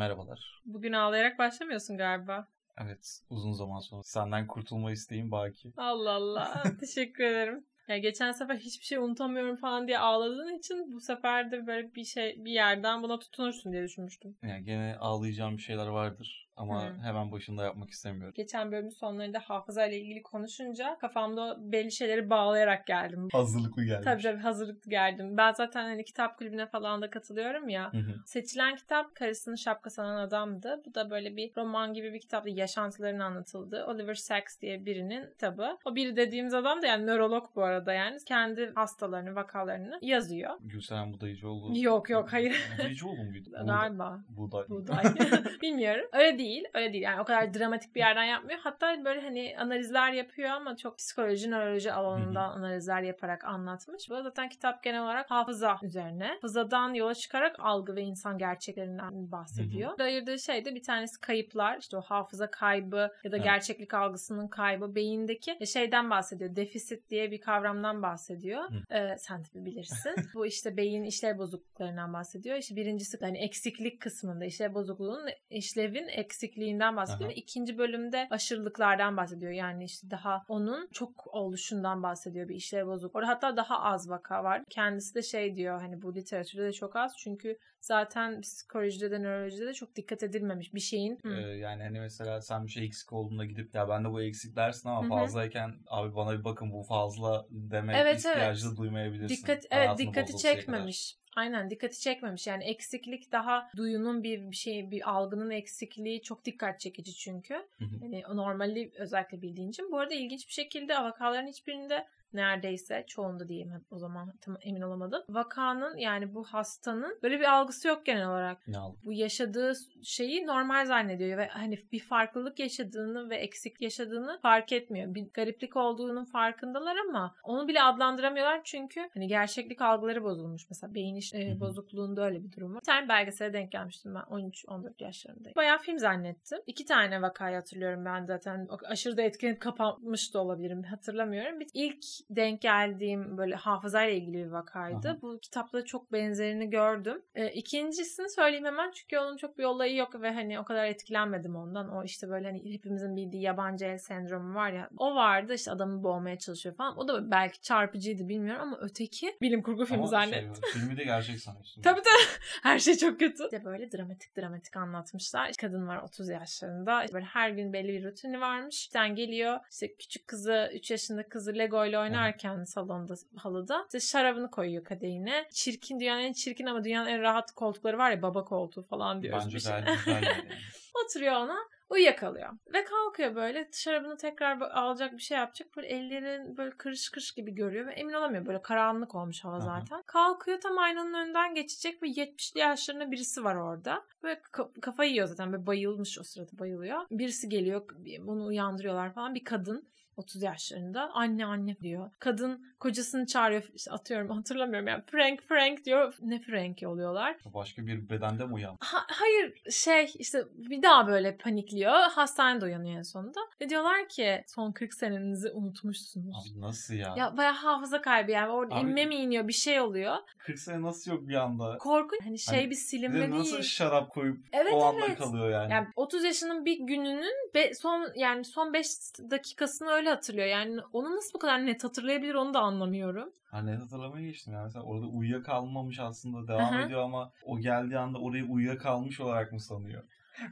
[0.00, 0.62] Merhabalar.
[0.64, 2.48] Bugün ağlayarak başlamıyorsun galiba.
[2.84, 5.72] Evet, uzun zaman sonra senden kurtulma isteğim baki.
[5.76, 6.62] Allah Allah.
[6.80, 7.64] Teşekkür ederim.
[7.88, 12.04] Ya geçen sefer hiçbir şey unutamıyorum falan diye ağladığın için bu sefer de böyle bir
[12.04, 14.36] şey bir yerden buna tutunursun diye düşünmüştüm.
[14.42, 16.92] Yani gene ağlayacağım bir şeyler vardır ama Hı.
[17.02, 18.34] hemen başında yapmak istemiyorum.
[18.36, 23.28] Geçen bölümün sonlarında hafıza ile ilgili konuşunca kafamda belli şeyleri bağlayarak geldim.
[23.32, 24.04] Hazırlıklı gelmiş.
[24.04, 25.36] Tabii tabii hazırlıklı geldim.
[25.36, 27.92] Ben zaten hani kitap kulübüne falan da katılıyorum ya.
[27.92, 28.14] Hı hı.
[28.26, 30.82] Seçilen kitap Karısının Şapka Sanan Adam'dı.
[30.86, 32.50] Bu da böyle bir roman gibi bir kitaptı.
[32.50, 33.86] Yaşantılarının anlatıldığı.
[33.86, 35.78] Oliver Sacks diye birinin kitabı.
[35.84, 38.18] O biri dediğimiz adam da yani nörolog bu arada yani.
[38.26, 40.50] Kendi hastalarını, vakalarını yazıyor.
[40.60, 41.78] Gülseren Budayıcıoğlu.
[41.78, 42.56] Yok, yok, hayır.
[42.78, 43.50] Budayıcıoğlu muydu?
[43.66, 44.20] Galiba.
[44.28, 44.68] Buğday.
[44.68, 45.04] Buğday.
[45.62, 46.04] Bilmiyorum.
[46.12, 46.49] Öyle değil.
[46.74, 47.04] Öyle değil.
[47.04, 48.58] Yani o kadar dramatik bir yerden yapmıyor.
[48.62, 54.10] Hatta böyle hani analizler yapıyor ama çok psikoloji, nöroloji alanından analizler yaparak anlatmış.
[54.10, 56.28] Bu zaten kitap genel olarak hafıza üzerine.
[56.28, 59.98] Hafızadan yola çıkarak algı ve insan gerçeklerinden bahsediyor.
[59.98, 61.78] Hı Ayırdığı şey de bir tanesi kayıplar.
[61.78, 63.44] İşte o hafıza kaybı ya da Evet.
[63.44, 64.94] gerçeklik algısının kaybı.
[64.94, 66.56] Beyindeki şeyden bahsediyor.
[66.56, 68.64] Defisit diye bir kavramdan bahsediyor.
[68.90, 70.14] Ee, sen tabii bilirsin.
[70.34, 72.56] Bu işte beyin işlev bozukluklarından bahsediyor.
[72.56, 76.08] İşte birincisi hani eksiklik kısmında işlev bozukluğunun işlevin
[76.40, 77.30] eksikliğinden bahsediyor.
[77.30, 77.34] Aha.
[77.34, 79.52] İkinci bölümde aşırılıklardan bahsediyor.
[79.52, 83.16] Yani işte daha onun çok oluşundan bahsediyor bir işlev bozuk.
[83.16, 84.62] Orada hatta daha az vaka var.
[84.70, 89.66] Kendisi de şey diyor hani bu literatürde de çok az çünkü zaten psikolojide de nörolojide
[89.66, 91.18] de çok dikkat edilmemiş bir şeyin.
[91.22, 91.34] Hı.
[91.34, 94.56] Ee, yani hani mesela sen bir şey eksik olduğunda gidip ya ben de bu eksik
[94.56, 95.08] dersin ama Hı hı.
[95.08, 98.78] fazlayken abi bana bir bakın bu fazla deme Evet, ihtiyacı evet.
[98.78, 99.36] duymayabilirsin.
[99.36, 101.19] Dikkat evet dikkati bozulsaya kadar.
[101.36, 102.46] Aynen dikkati çekmemiş.
[102.46, 107.54] Yani eksiklik daha duyunun bir bir şey bir algının eksikliği çok dikkat çekici çünkü.
[107.54, 107.94] Hı hı.
[108.02, 109.92] Yani o normali özellikle bildiğin için.
[109.92, 115.22] Bu arada ilginç bir şekilde vakaların hiçbirinde neredeyse çoğunda diyeyim o zaman tam emin olamadım.
[115.28, 118.68] Vakanın yani bu hastanın böyle bir algısı yok genel olarak.
[118.68, 118.78] Ne?
[119.04, 125.14] Bu yaşadığı şeyi normal zannediyor ve hani bir farklılık yaşadığını ve eksik yaşadığını fark etmiyor.
[125.14, 130.70] Bir gariplik olduğunun farkındalar ama onu bile adlandıramıyorlar çünkü hani gerçeklik algıları bozulmuş.
[130.70, 132.80] Mesela beyin iş, e, bozukluğunda öyle bir durum var.
[132.80, 135.56] Bir tane belgesele denk gelmiştim ben 13-14 yaşlarındayım.
[135.56, 136.58] Bayağı film zannettim.
[136.66, 138.68] İki tane vakayı hatırlıyorum ben zaten.
[138.84, 140.82] Aşırı da etkilenip kapanmış da olabilirim.
[140.82, 141.60] Hatırlamıyorum.
[141.60, 145.08] Bir, ilk denk geldiğim böyle hafızayla ilgili bir vakaydı.
[145.08, 145.22] Aha.
[145.22, 147.22] Bu kitapta çok benzerini gördüm.
[147.34, 151.56] E, ikincisini söyleyeyim hemen çünkü onun çok bir olayı yok ve hani o kadar etkilenmedim
[151.56, 151.88] ondan.
[151.88, 154.90] O işte böyle hani hepimizin bildiği yabancı el sendromu var ya.
[154.96, 156.98] O vardı işte adamı boğmaya çalışıyor falan.
[156.98, 160.64] O da belki çarpıcıydı bilmiyorum ama öteki bilim kurgu filmi Ama zannettim.
[160.72, 161.82] şey, filmi de gerçek sanıyorsun.
[161.90, 162.40] Tabii tabii.
[162.62, 163.44] Her şey çok kötü.
[163.44, 165.52] İşte böyle dramatik dramatik anlatmışlar.
[165.60, 167.02] Kadın var 30 yaşlarında.
[167.04, 168.86] İşte böyle her gün belli bir rutini varmış.
[168.86, 169.58] Tane geliyor.
[169.70, 175.48] işte küçük kızı 3 yaşında kızı Lego ile oynarken salonda halıda işte şarabını koyuyor kadehine.
[175.52, 179.44] Çirkin dünyanın en çirkin ama dünyanın en rahat koltukları var ya baba koltuğu falan diyoruz.
[179.44, 179.72] Bence bir şey.
[179.72, 180.48] gayet güzel yani.
[181.04, 181.56] Oturuyor ona
[181.90, 182.50] uyuyakalıyor.
[182.74, 185.76] Ve kalkıyor böyle şarabını tekrar alacak bir şey yapacak.
[185.76, 188.46] Böyle ellerin böyle kırış kırış gibi görüyor ve emin olamıyor.
[188.46, 189.60] Böyle karanlık olmuş hava Aha.
[189.60, 190.02] zaten.
[190.06, 194.04] Kalkıyor tam aynanın önünden geçecek ve 70'li yaşlarında birisi var orada.
[194.22, 197.00] Böyle ka- kafayı yiyor zaten böyle bayılmış o sırada bayılıyor.
[197.10, 197.88] Birisi geliyor
[198.20, 199.88] bunu uyandırıyorlar falan bir kadın.
[200.20, 202.10] 30 yaşlarında anne anne diyor.
[202.18, 206.14] Kadın kocasını çağırıyor işte atıyorum hatırlamıyorum yani Frank Frank diyor.
[206.22, 207.36] Ne Frank'i oluyorlar.
[207.54, 208.76] Başka bir bedende mi uyan?
[208.80, 211.92] Ha- hayır şey işte bir daha böyle panikliyor.
[211.92, 213.40] Hastanede uyanıyor en sonunda.
[213.60, 216.36] Ve diyorlar ki son 40 senenizi unutmuşsunuz.
[216.52, 217.14] Abi nasıl ya?
[217.16, 218.50] Ya bayağı hafıza kaybı yani.
[218.52, 220.16] Orada Abi- inme mi iniyor bir şey oluyor.
[220.38, 221.78] 40 sene nasıl yok bir anda?
[221.78, 222.20] Korkunç.
[222.24, 223.62] Hani şey Hani bir silinme de nasıl değil.
[223.64, 225.18] şarap koyup Evet o anda evet.
[225.18, 225.72] kalıyor yani.
[225.72, 228.86] Yani 30 yaşının bir gününün be, son yani son 5
[229.30, 230.46] dakikasını öyle hatırlıyor.
[230.46, 233.32] Yani onu nasıl bu kadar net hatırlayabilir onu da anlamıyorum.
[233.50, 234.64] Ha net hatırlamaya geçtim yani.
[234.64, 236.80] Mesela orada uyuyakalmamış aslında devam hı.
[236.86, 240.02] ediyor ama o geldiği anda orayı uyuyakalmış olarak mı sanıyor?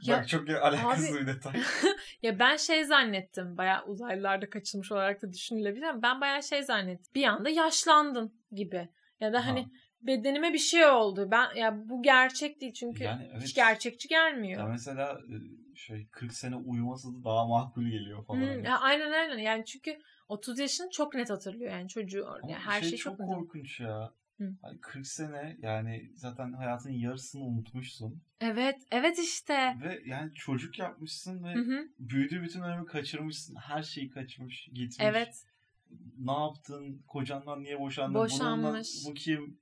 [0.01, 1.53] Ya- Bak çok alakasız Abi- bir detay.
[2.21, 3.57] Ya ben şey zannettim.
[3.57, 7.11] Bayağı uzaylılarda kaçılmış olarak da düşünülebilir ama ben bayağı şey zannettim.
[7.15, 8.89] Bir anda yaşlandın gibi.
[9.19, 9.69] Ya da hani Ha.
[10.01, 11.27] bedenime bir şey oldu.
[11.31, 13.43] Ben ya bu gerçek değil çünkü Yani evet.
[13.43, 14.59] hiç gerçekçi gelmiyor.
[14.61, 15.35] Ya mesela e,
[15.79, 18.39] şey 40 sene uyuması da daha makbul geliyor falan.
[18.39, 18.65] Hmm, Hani.
[18.65, 19.37] ya aynen aynen.
[19.37, 22.27] Yani çünkü 30 yaşını çok net hatırlıyor yani çocuğu.
[22.27, 24.13] Ama Yani her şey, şey çok çok korkunç ya.
[24.37, 24.55] Hı.
[24.61, 28.21] Hani 40 sene yani zaten hayatın yarısını unutmuşsun.
[28.41, 29.75] Evet, evet işte.
[29.83, 31.87] Ve yani çocuk yapmışsın ve Hı hı.
[31.99, 33.55] büyüdüğü bütün ömrü kaçırmışsın.
[33.55, 34.97] Her şeyi kaçmış, gitmiş.
[34.99, 35.45] Evet.
[36.17, 37.03] Ne yaptın?
[37.07, 38.13] Kocandan niye boşandın?
[38.13, 38.87] Boşanmış.
[39.05, 39.59] Bununla, bu kim?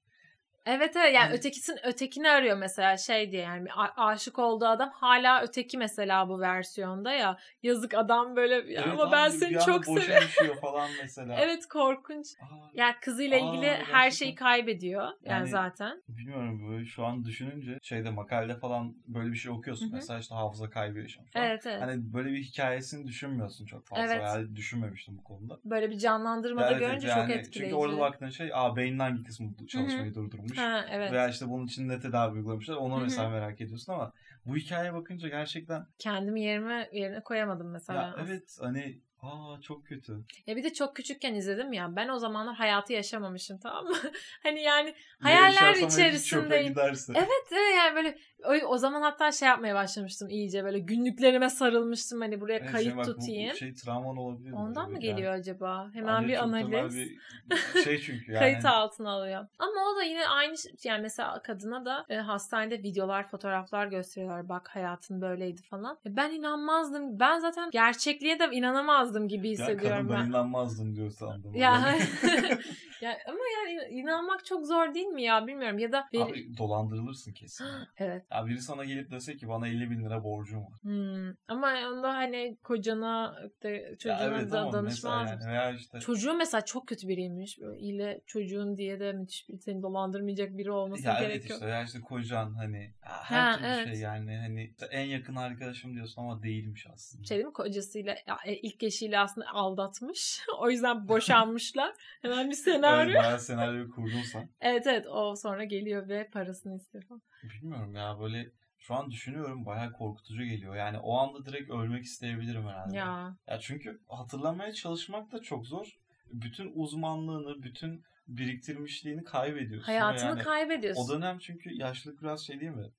[0.67, 3.67] Evet evet yani Hani- ötekisin ötekini arıyor mesela şey diye yani
[3.97, 9.11] aşık olduğu adam hala öteki mesela bu versiyonda ya yazık adam böyle ya Evet ama
[9.11, 10.59] ben seni çok seviyorum.
[10.61, 11.35] falan mesela.
[11.41, 12.27] Evet korkunç.
[12.41, 14.09] Aa, Yani kızıyla Aa, ilgili her gerçekten.
[14.09, 16.01] şeyi kaybediyor yani, Yani- zaten.
[16.09, 19.85] bilmiyorum böyle şu an düşününce şeyde makalede falan böyle bir şey okuyorsun.
[19.85, 19.95] Hı hı.
[19.95, 21.45] Mesela işte hafıza kaybı yaşamış falan.
[21.45, 21.81] Evet evet.
[21.81, 24.03] Hani böyle bir hikayesini düşünmüyorsun çok fazla.
[24.03, 24.21] Evet.
[24.23, 25.59] Yani düşünmemiştim bu konuda.
[25.65, 27.59] Böyle bir canlandırmada Evet, görünce evet, çok yani etkileyici.
[27.59, 30.56] Çünkü orada baktığın şey aa beynin hangi kısmı çalışmayı durdurmuş.
[30.57, 31.11] Ha evet.
[31.11, 34.13] Veya işte bunun için ne tedavi uygulamışlar onu mesela merak ediyorsun ama
[34.45, 38.01] bu hikayeye bakınca gerçekten Kendimi yerime yerine koyamadım mesela.
[38.03, 40.17] ya evet hani aa çok kötü.
[40.47, 41.95] Ya bir de çok küçükken izledim ya.
[41.95, 43.95] Ben o zamanlar hayatı yaşamamışım tamam mı?
[44.43, 46.75] hani yani Ya Hayaller içerisindeyim.
[46.79, 47.07] Evet
[47.51, 52.41] evet yani böyle o, o zaman hatta şey yapmaya başlamıştım iyice böyle günlüklerime sarılmıştım hani
[52.41, 53.51] buraya Evet, kayıt şey bak, tutayım.
[53.53, 54.49] Bu şey travman olabilir.
[54.49, 55.01] mi Ondan mı yani?
[55.01, 55.89] geliyor acaba?
[55.93, 56.95] Hemen Bence bir analiz.
[56.95, 58.39] bir şey çünkü yani.
[58.39, 59.47] Kayıt altına alıyor.
[59.59, 64.49] Ama o da yine aynı şey- yani mesela kadına da e, hastanede videolar, fotoğraflar gösteriyorlar.
[64.49, 65.97] Bak hayatın böyleydi falan.
[66.05, 67.19] E, ben inanmazdım.
[67.19, 70.29] Ben zaten gerçekliğe de inanamazdım gibi Ya hissediyorum kadın ben.
[70.29, 71.55] inanmazdım diyor sandım.
[71.55, 71.97] Ya,
[73.01, 77.33] ya ama yani inanmak çok zor değil mi ya bilmiyorum ya da bir- Abi dolandırılırsın
[77.33, 77.65] kesin.
[77.97, 80.79] evet Ya biri sana gelip dese ki bana 50 bin lira borcum var.
[80.81, 81.33] Hmm.
[81.47, 85.99] Ama onda hani kocana de, çocuğuna ya evet da ama danışmaz mesela yani veya işte
[85.99, 87.61] Çocuğu mesela çok kötü biriymiş.
[87.61, 91.59] Böyle ile çocuğun diye de müthiş bir seni dolandırmayacak biri olması ya evet gerekiyor.
[91.59, 93.87] işte ya işte kocan hani her Ha, türlü evet.
[93.87, 97.23] şey yani hani en yakın arkadaşım diyorsun ama değilmiş aslında.
[97.23, 98.15] Şey değil mi kocasıyla
[98.45, 100.41] e, ilk eşiyle aslında aldatmış.
[100.59, 101.93] o yüzden boşanmışlar.
[102.21, 102.55] Hemen bir
[102.91, 103.11] senaryo.
[103.11, 104.49] Evet, bayağı senaryo kurdun sen.
[104.61, 107.21] Evet evet o sonra geliyor ve parasını istiyor falan.
[107.43, 110.75] Bilmiyorum ya böyle şu an düşünüyorum bayağı korkutucu geliyor.
[110.75, 112.95] Yani o anda direkt ölmek isteyebilirim herhalde.
[112.97, 115.97] Ya Ya çünkü hatırlamaya çalışmak da çok zor.
[116.31, 119.85] Bütün uzmanlığını, bütün biriktirmişliğini kaybediyorsun.
[119.91, 121.01] hayatını yani kaybediyorsun.
[121.03, 122.91] O dönem çünkü yaşlılık biraz şey değil mi?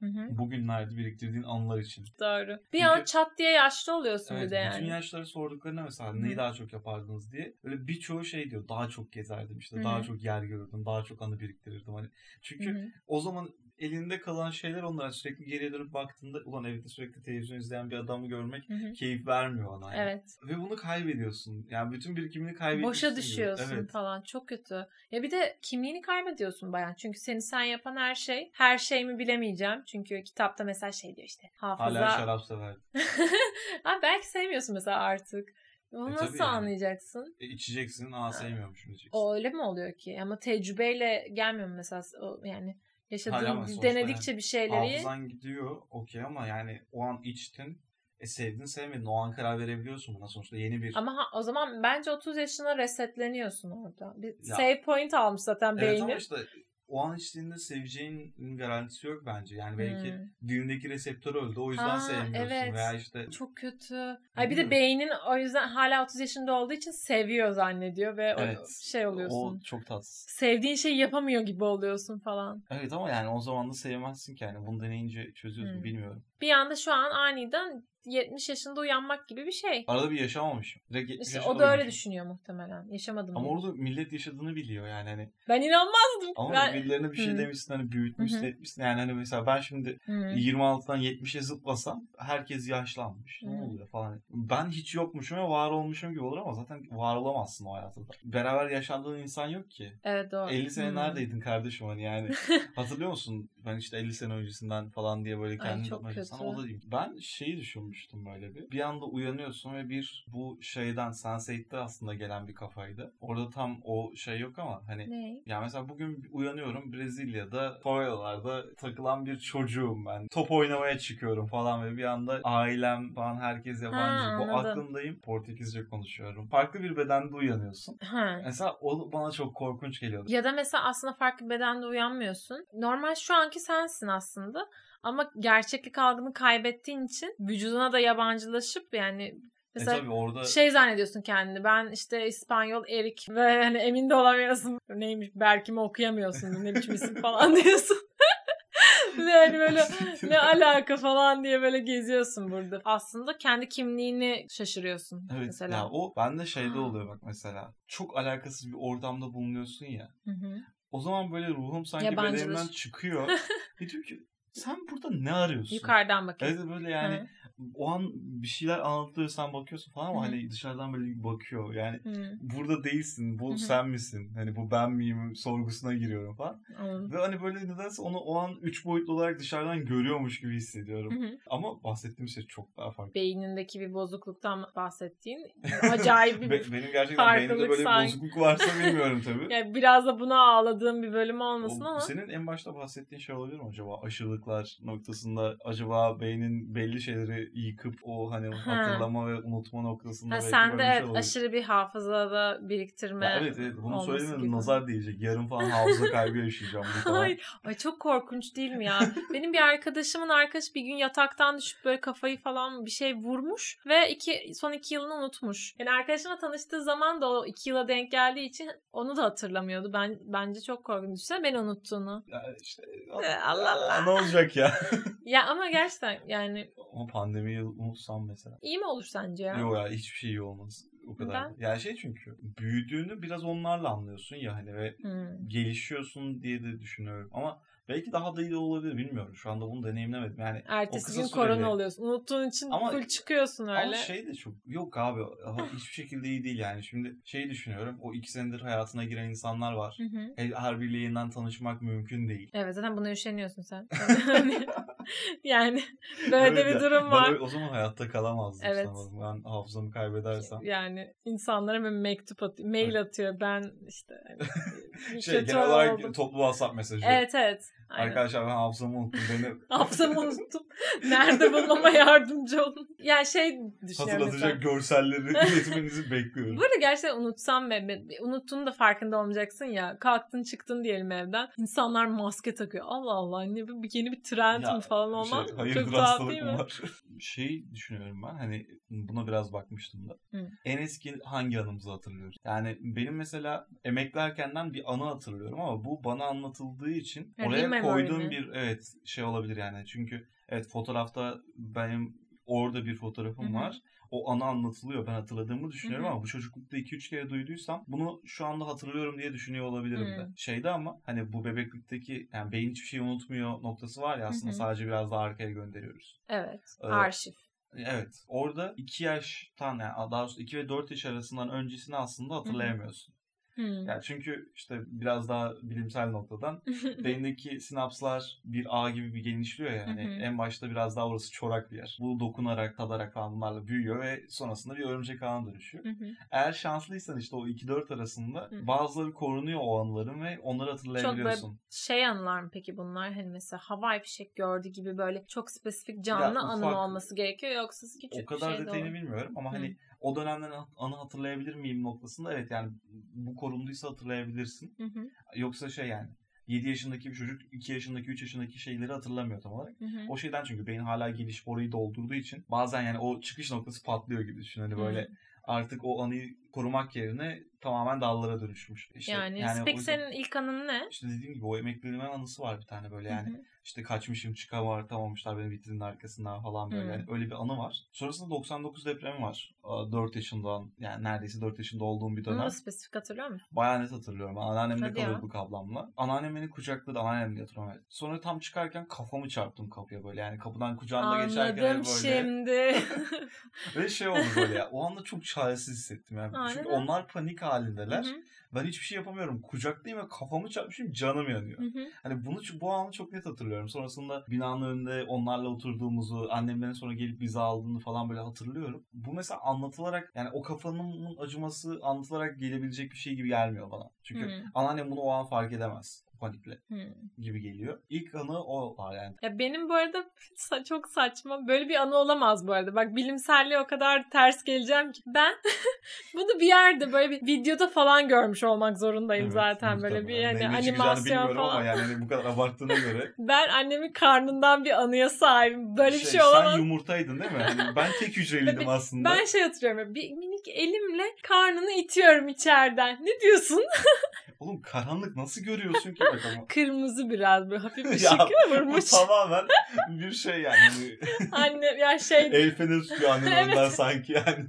[0.00, 2.04] Hı hı, Bugünlerde biriktirdiğin anılar için.
[2.20, 2.58] Doğru.
[2.72, 4.88] Bir Çünkü- an çat diye yaşlı oluyorsun Evet, bir de bütün yani.
[4.88, 6.22] yaşları sorduklarında mesela Hı.
[6.22, 7.54] neyi daha çok yapardınız diye.
[7.64, 8.68] Öyle birçoğu şey diyor.
[8.68, 9.76] Daha çok gezerdim işte.
[9.80, 10.04] Hı Daha hı.
[10.04, 10.84] çok yer görürdüm.
[10.86, 11.94] Daha çok anı biriktirirdim.
[11.94, 12.08] Hani
[12.42, 12.88] çünkü Hı hı.
[13.06, 13.48] o zaman
[13.78, 18.28] elinde kalan şeyler onlara sürekli geriye dönüp baktığında ulan evde sürekli televizyon izleyen bir adamı
[18.28, 18.92] görmek Hı hı.
[18.92, 19.94] keyif vermiyor ona.
[19.94, 20.10] Yani.
[20.10, 20.38] Evet.
[20.48, 21.66] Ve bunu kaybediyorsun.
[21.70, 22.90] Yani bütün birikimini kaybediyorsun.
[23.08, 23.90] Boşa düşüyorsun Evet.
[23.90, 24.22] falan.
[24.22, 24.86] Çok kötü.
[25.10, 26.94] Ya bir de kimliğini kaybediyorsun bayan.
[26.94, 28.50] Çünkü seni sen yapan her şey.
[28.52, 29.82] Her şey mi bilemeyeceğim.
[29.86, 31.50] Çünkü kitapta mesela şey diyor işte.
[31.56, 32.00] Hafıza.
[32.00, 32.76] Hala şarap sever.
[33.84, 35.48] Abi belki sevmiyorsun mesela artık.
[35.92, 36.48] Onu E, nasıl yani.
[36.48, 37.36] anlayacaksın?
[37.40, 38.12] E, içeceksin.
[38.12, 39.10] Aa sevmiyormuşum diyeceksin.
[39.12, 40.18] O öyle mi oluyor ki?
[40.22, 42.02] Ama tecrübeyle gelmiyor mu mesela?
[42.20, 42.76] O, yani
[43.10, 44.92] yaşadığın, denedikçe bir şeyleri.
[44.92, 47.82] Hafızan gidiyor okey ama yani o an içtin.
[48.20, 49.06] E sevdin sevmedin.
[49.06, 50.94] O an karar verebiliyorsun buna sonuçta yeni bir.
[50.96, 54.14] Ama ha- o zaman bence 30 yaşına resetleniyorsun orada.
[54.16, 56.02] Bir Ya- save point almış zaten evet beynin.
[56.02, 56.36] ama işte
[56.88, 59.56] o an içtiğinde seveceğinin garantisi yok bence.
[59.56, 60.48] Yani belki Hmm.
[60.48, 61.60] dilindeki reseptör öldü.
[61.60, 62.34] O yüzden Aa, sevmiyorsun.
[62.52, 62.74] evet.
[62.74, 64.18] Veya işte Çok kötü.
[64.36, 68.40] Ay bir de beynin o yüzden hala 30 yaşında olduğu için seviyor zannediyor ve o
[68.40, 68.58] Evet.
[68.82, 69.36] şey oluyorsun.
[69.36, 70.26] o çok tatsız.
[70.28, 72.62] Sevdiğin şeyi yapamıyor gibi oluyorsun falan.
[72.70, 74.66] Evet ama yani o zaman da sevmezsin ki yani.
[74.66, 75.84] Bunu deneyince çözüyorsun Hmm.
[75.84, 76.22] bilmiyorum.
[76.40, 79.84] Bir anda şu an aniden 70 yaşında uyanmak gibi bir şey.
[79.86, 80.82] Arada bir yaşamamışım.
[80.92, 82.86] Direkt 70 İşte o da öyle düşünüyor muhtemelen.
[82.90, 83.36] Yaşamadım.
[83.36, 83.56] Ama diye.
[83.56, 85.30] orada millet yaşadığını biliyor yani hani.
[85.48, 86.32] Ben inanmazdım.
[86.36, 86.74] Ama ben...
[86.74, 87.38] birilerine bir şey Hı.
[87.38, 88.46] demişsin hani büyütmüşsün hı.
[88.46, 88.82] etmişsin.
[88.82, 90.12] Yani hani mesela ben şimdi Hı.
[90.12, 93.40] 26'dan 70'e zıplasam herkes yaşlanmış.
[93.42, 93.64] Ne Hı.
[93.64, 94.20] oluyor falan.
[94.30, 98.06] Ben hiç yokmuşum ve var olmuşum gibi olur ama zaten var olamazsın o hayatta da.
[98.24, 99.92] Beraber yaşandığın insan yok ki.
[100.04, 100.50] Evet doğru.
[100.50, 100.94] 50 sene Hı.
[100.94, 102.30] neredeydin kardeşim hani yani.
[102.76, 103.50] Hatırlıyor musun?
[103.64, 106.25] Ben işte 50 sene öncesinden falan diye böyle Ay, kendimi çok tutmaya kötü.
[106.26, 106.80] Çalışsam o da değil.
[106.92, 108.70] Ben şeyi düşünmüştüm böyle bir.
[108.70, 113.12] Bir anda uyanıyorsun ve bir bu şeyden Sense8'te aslında gelen bir kafaydı.
[113.20, 115.42] Orada tam o şey yok ama hani Ne?
[115.46, 120.26] ya mesela bugün uyanıyorum Brezilya'da favelalarda takılan bir çocuğum ben.
[120.28, 124.24] Top oynamaya çıkıyorum falan ve bir anda ailem falan herkes yabancı.
[124.24, 125.20] Ha, Bu aklımdayım.
[125.20, 126.46] Portekizce konuşuyorum.
[126.48, 127.98] Farklı bir bedende uyanıyorsun.
[128.02, 128.40] Ha.
[128.44, 130.26] Mesela o bana çok korkunç geliyordu.
[130.32, 132.66] Ya da mesela aslında farklı bedende uyanmıyorsun.
[132.74, 134.66] Normal şu anki sensin aslında.
[135.06, 139.34] Ama gerçeklik algını kaybettiğin için vücuduna da yabancılaşıp yani
[139.74, 141.64] mesela e tabii orada şey zannediyorsun kendini.
[141.64, 144.78] Ben işte İspanyol Erik ve hani emin de olamıyorsun.
[144.88, 146.64] Neymiş Berkim'i okuyamıyorsun.
[146.64, 147.96] Ne biçim isim falan diyorsun.
[149.18, 149.82] ve hani böyle
[150.22, 152.80] ne alaka falan diye böyle geziyorsun burada.
[152.84, 155.76] Aslında kendi kimliğini şaşırıyorsun Evet mesela.
[155.76, 157.74] ya o bende şeyde oluyor bak mesela.
[157.86, 160.08] Çok alakasız bir ortamda bulunuyorsun ya.
[160.24, 160.56] Hı hı.
[160.90, 163.28] O zaman böyle ruhum sanki bedenimden çıkıyor.
[163.80, 164.26] Diyor ki
[164.60, 165.74] sen burada ne arıyorsun?
[165.76, 166.58] Yukarıdan bakıyorsun.
[166.58, 167.26] Evet böyle yani Hı.
[167.74, 171.74] O an bir şeyler anlatılıyor sen bakıyorsun falan ama hani dışarıdan böyle bakıyor.
[171.74, 173.38] Yani Hı, burada değilsin.
[173.38, 173.58] Bu Hı hı.
[173.58, 174.30] sen misin?
[174.34, 175.36] Hani bu ben miyim?
[175.36, 176.62] Sorgusuna giriyorum falan.
[176.78, 177.12] anladım.
[177.12, 181.22] Ve hani böyle nedense onu o an üç boyutlu olarak dışarıdan görüyormuş gibi hissediyorum.
[181.22, 181.38] hı.
[181.50, 183.14] Ama bahsettiğim şey çok daha farklı.
[183.14, 185.40] Beynindeki bir bozukluktan bahsettiğin
[185.90, 188.06] acayip bir Be- benim gerçekten beynimde böyle bir sanki.
[188.12, 189.46] bozukluk varsa bilmiyorum tabii.
[189.54, 193.34] yani biraz da buna ağladığım bir bölüm olmasın O- ama Senin en başta bahsettiğin şey
[193.34, 194.00] olabilir mi acaba?
[194.02, 198.76] Aşırılıklar noktasında acaba beynin belli şeyleri yıkıp o hani Ha.
[198.76, 203.38] hatırlama ve unutma noktasında ha, belki böyle bir şey evet aşırı bir hafızada biriktirme Ya
[203.40, 205.20] evet evet bunu söylemedim nazar diyecek.
[205.20, 206.86] Yarın falan hafıza kaybı yaşayacağım.
[207.14, 208.98] Ay, ay çok korkunç değil mi ya?
[209.32, 214.10] Benim bir arkadaşımın arkadaşı bir gün yataktan düşüp böyle kafayı falan bir şey vurmuş ve
[214.10, 215.74] iki, son iki yılını unutmuş.
[215.78, 219.92] Yani arkadaşımla tanıştığı zaman da o iki yıla denk geldiği için onu da hatırlamıyordu.
[219.92, 221.16] Ben Bence çok korkunç.
[221.16, 222.24] Düşünsene beni unuttuğunu.
[222.28, 222.82] Ya işte
[223.22, 224.00] Ee, Allah Allah.
[224.04, 224.72] ne olacak ya?
[225.24, 228.58] Ya ama gerçekten yani Ama pandemiyi unutsam mesela.
[228.62, 229.58] iyi mi olur sence ya?
[229.58, 230.84] Yok ya hiçbir şey iyi olmaz.
[231.06, 231.50] O kadar.
[231.52, 231.56] Neden?
[231.58, 235.48] Yani şey çünkü büyüdüğünü biraz onlarla anlıyorsun ya hani ve Hmm.
[235.48, 237.30] gelişiyorsun diye de düşünüyorum.
[237.32, 239.34] Ama belki daha da iyi olabilir bilmiyorum.
[239.34, 240.36] Şu anda bunu deneyimlemedim.
[240.40, 242.02] Yani Ertesi gün süreli- korona oluyorsun.
[242.02, 243.80] Unuttuğun için Ama- full çıkıyorsun öyle.
[243.80, 245.20] Ama şey de çok yok abi
[245.74, 246.84] hiçbir şekilde iyi değil yani.
[246.84, 249.98] Şimdi şey düşünüyorum o iki senedir hayatına giren insanlar var.
[249.98, 250.52] Hı hı.
[250.56, 252.50] Her, biriyle yeniden tanışmak mümkün değil.
[252.54, 253.88] Evet zaten buna üşeniyorsun sen.
[255.44, 255.82] Yani
[256.32, 257.28] böyle Evet bir durum ben var.
[257.30, 258.86] öyle- o zaman hayatta kalamazdım Evet.
[258.86, 259.20] sanırım.
[259.20, 260.58] Ben hafızamı kaybedersem.
[260.62, 263.40] Yani insanlara bir mektup atıyor, mail atıyor.
[263.40, 266.12] Ben işte hani Şey genel olarak oldum.
[266.12, 267.06] toplu WhatsApp mesajı.
[267.08, 267.70] Evet evet.
[267.90, 268.08] Aynen.
[268.08, 269.20] Arkadaşlar ben hafızamı unuttum.
[269.32, 270.62] Beni Hafızamı unuttum.
[271.04, 272.88] Nerede bulmama yardımcı olun.
[272.98, 274.14] Yani şey düşünüyorum mesela.
[274.14, 276.56] hatırlatacak görselleri iletmenizi bekliyorum.
[276.56, 279.98] Bu arada gerçekten unutsam ve unuttuğunu da farkında olmayacaksın ya.
[279.98, 281.48] Kalktın çıktın diyelim evden.
[281.58, 282.84] İnsanlar maske takıyor.
[282.88, 285.72] Allah Allah ne bu bir- yeni bir trend Ya, mi falan olmaz şey, mı?
[285.74, 286.48] Çok tuhaf değil mi?
[286.58, 286.80] var?
[287.20, 290.16] Şey düşünüyorum ben hani buna biraz bakmıştım da.
[290.38, 290.48] Hı.
[290.64, 292.36] En eski hangi anımızı hatırlıyoruz?
[292.44, 298.18] Yani benim mesela emeklerkenden bir anı hatırlıyorum ama bu bana anlatıldığı için Ha, oraya koyduğum
[298.18, 298.30] memory mi?
[298.30, 299.86] bir evet şey olabilir yani.
[299.86, 303.80] Çünkü evet fotoğrafta benim orada bir fotoğrafım var.
[304.10, 305.06] O anı anlatılıyor.
[305.06, 309.64] Ben hatırladığımı düşünüyorum ama bu çocuklukta 2-3 kere duyduysam bunu şu anda hatırlıyorum diye düşünüyor
[309.64, 310.28] olabilirim de.
[310.36, 314.86] Şeyde ama hani bu bebeklikteki yani beyin hiçbir şey unutmuyor noktası var ya aslında sadece
[314.86, 316.20] biraz daha arkaya gönderiyoruz.
[316.28, 316.76] Evet.
[316.82, 317.32] Ee, Arşiv.
[317.76, 318.24] Evet.
[318.28, 323.14] Orada 2 yaştan yani daha doğrusu 2 ve 4 yaş arasından öncesini aslında hatırlayamıyorsun.
[323.56, 323.86] Hmm.
[323.86, 326.62] Yani çünkü işte biraz daha bilimsel noktadan
[327.04, 329.76] beyindeki sinapslar bir ağ gibi bir genişliyor ya.
[329.76, 331.98] Yani en başta biraz daha orası çorak bir yer.
[332.00, 335.84] Bu dokunarak, tadarak falan bunlarla büyüyor ve sonrasında bir örümcek ağına dönüşüyor.
[336.30, 341.58] Eğer şanslıysan işte o 2-4 arasında bazıları korunuyor o anıların ve onları hatırlayabiliyorsun.
[341.70, 343.12] şey anılar mı peki bunlar?
[343.12, 347.52] Hani mesela havai fişek gördü gibi böyle çok spesifik canlı Ya anı ufak- olması gerekiyor
[347.52, 351.82] yoksa küçük o kadar şey de detayını bilmiyorum ama hani o dönemden anı hatırlayabilir miyim
[351.82, 352.72] noktasında evet yani
[353.14, 354.74] bu korunduysa hatırlayabilirsin.
[354.76, 356.08] Hı hı, Yoksa şey yani
[356.46, 359.80] 7 yaşındaki bir çocuk 2 yaşındaki 3 yaşındaki şeyleri hatırlamıyor tam olarak.
[359.80, 360.06] hı hı.
[360.08, 364.20] O şeyden çünkü beyin hala gelişip orayı doldurduğu için bazen yani o çıkış noktası patlıyor
[364.20, 364.60] gibi düşün.
[364.60, 365.08] Hani böyle Hı.
[365.44, 368.90] artık o anıyı korumak yerine tamamen dallara dönüşmüş.
[368.94, 370.86] İşte yani, o peki yüzden- senin ilk anın ne?
[370.90, 373.28] işte dediğim gibi o emekliliğimin anısı var bir tane böyle yani.
[373.28, 373.42] Hı hı.
[373.64, 376.92] İşte kaçmışım çıkartamamışlar beni vitrinin arkasından falan böyle.
[376.92, 377.82] Yani öyle bir anı var.
[377.92, 379.54] Sonrasında 99 depremi var.
[379.92, 382.46] 4 yaşından yani neredeyse 4 yaşında olduğum bir Bunu dönem.
[382.46, 383.48] da spesifik hatırlıyor musun?
[383.52, 384.38] Bayağı net hatırlıyorum.
[384.38, 385.92] Anneannemle kalırdık ablamla.
[385.96, 386.98] Anneannem beni kucakladı.
[386.98, 387.82] Anneannemle yatıyorum evet.
[387.88, 390.20] Sonra tam çıkarken kafamı çarptım kapıya böyle.
[390.20, 392.22] Yani kapıdan kucağında geçerken Anladım böyle.
[392.22, 392.76] şimdi.
[393.76, 394.68] Ve şey oldu böyle ya.
[394.70, 396.38] O anda çok çaresiz hissettim yani.
[396.38, 398.04] Aa, Çünkü onlar panik halindeler.
[398.04, 398.22] Hı hı,
[398.54, 399.42] Ben hiçbir şey yapamıyorum.
[399.42, 401.58] Kucaktayım ve kafamı çarpmışım canım yanıyor.
[401.58, 401.88] hı hı.
[402.02, 403.68] Hani bunu bu anı çok net hatırlıyorum.
[403.68, 408.84] Sonrasında binanın önünde onlarla oturduğumuzu, annemlerin sonra gelip bizi aldığını falan böyle hatırlıyorum.
[408.92, 413.90] Bu mesela anlatılarak yani o kafanın acıması anlatılarak gelebilecek bir şey gibi gelmiyor bana.
[414.02, 414.44] Çünkü Hı.
[414.54, 416.76] anneannem bunu o an fark edemez panikle Hı.
[417.18, 417.78] gibi geliyor.
[417.88, 419.14] İlk anı o var yani.
[419.22, 420.04] Ya benim bu arada
[420.36, 421.48] sa- çok saçma.
[421.48, 422.74] Böyle bir anı olamaz bu arada.
[422.74, 425.02] Bak bilimselliğe o kadar ters geleceğim ki.
[425.06, 425.34] Ben
[426.14, 429.82] bunu bir yerde böyle bir videoda falan görmüş olmak zorundayım Evet, zaten.
[429.82, 430.34] Böyle bir muhtemelen.
[430.34, 431.48] hani Neyine çıkacağını animasyon falan.
[431.56, 433.12] ama yani hani bu kadar abarttığına göre.
[433.18, 435.76] Ben annemin karnından bir anıya sahibim.
[435.76, 436.58] Böyle bir şey Sen olamaz.
[436.58, 437.38] yumurtaydın değil mi?
[437.42, 439.10] Hani ben tek hücreliydim aslında.
[439.10, 439.94] Ben şey hatırlıyorum.
[439.94, 442.98] Bir minik elimle karnını itiyorum içeriden.
[443.00, 443.62] Ne diyorsun?
[444.40, 446.04] Oğlum karanlık nasıl görüyorsun ki?
[446.08, 446.46] Demek ama.
[446.48, 448.10] Kırmızı biraz böyle hafif ışık
[448.50, 448.84] Bu vurmuş.
[448.90, 449.44] tamamen
[449.88, 450.98] bir şey yani.
[451.32, 453.48] Anne ya şey El feneri tutuyor annem Evet.
[453.48, 454.46] önden sanki yani.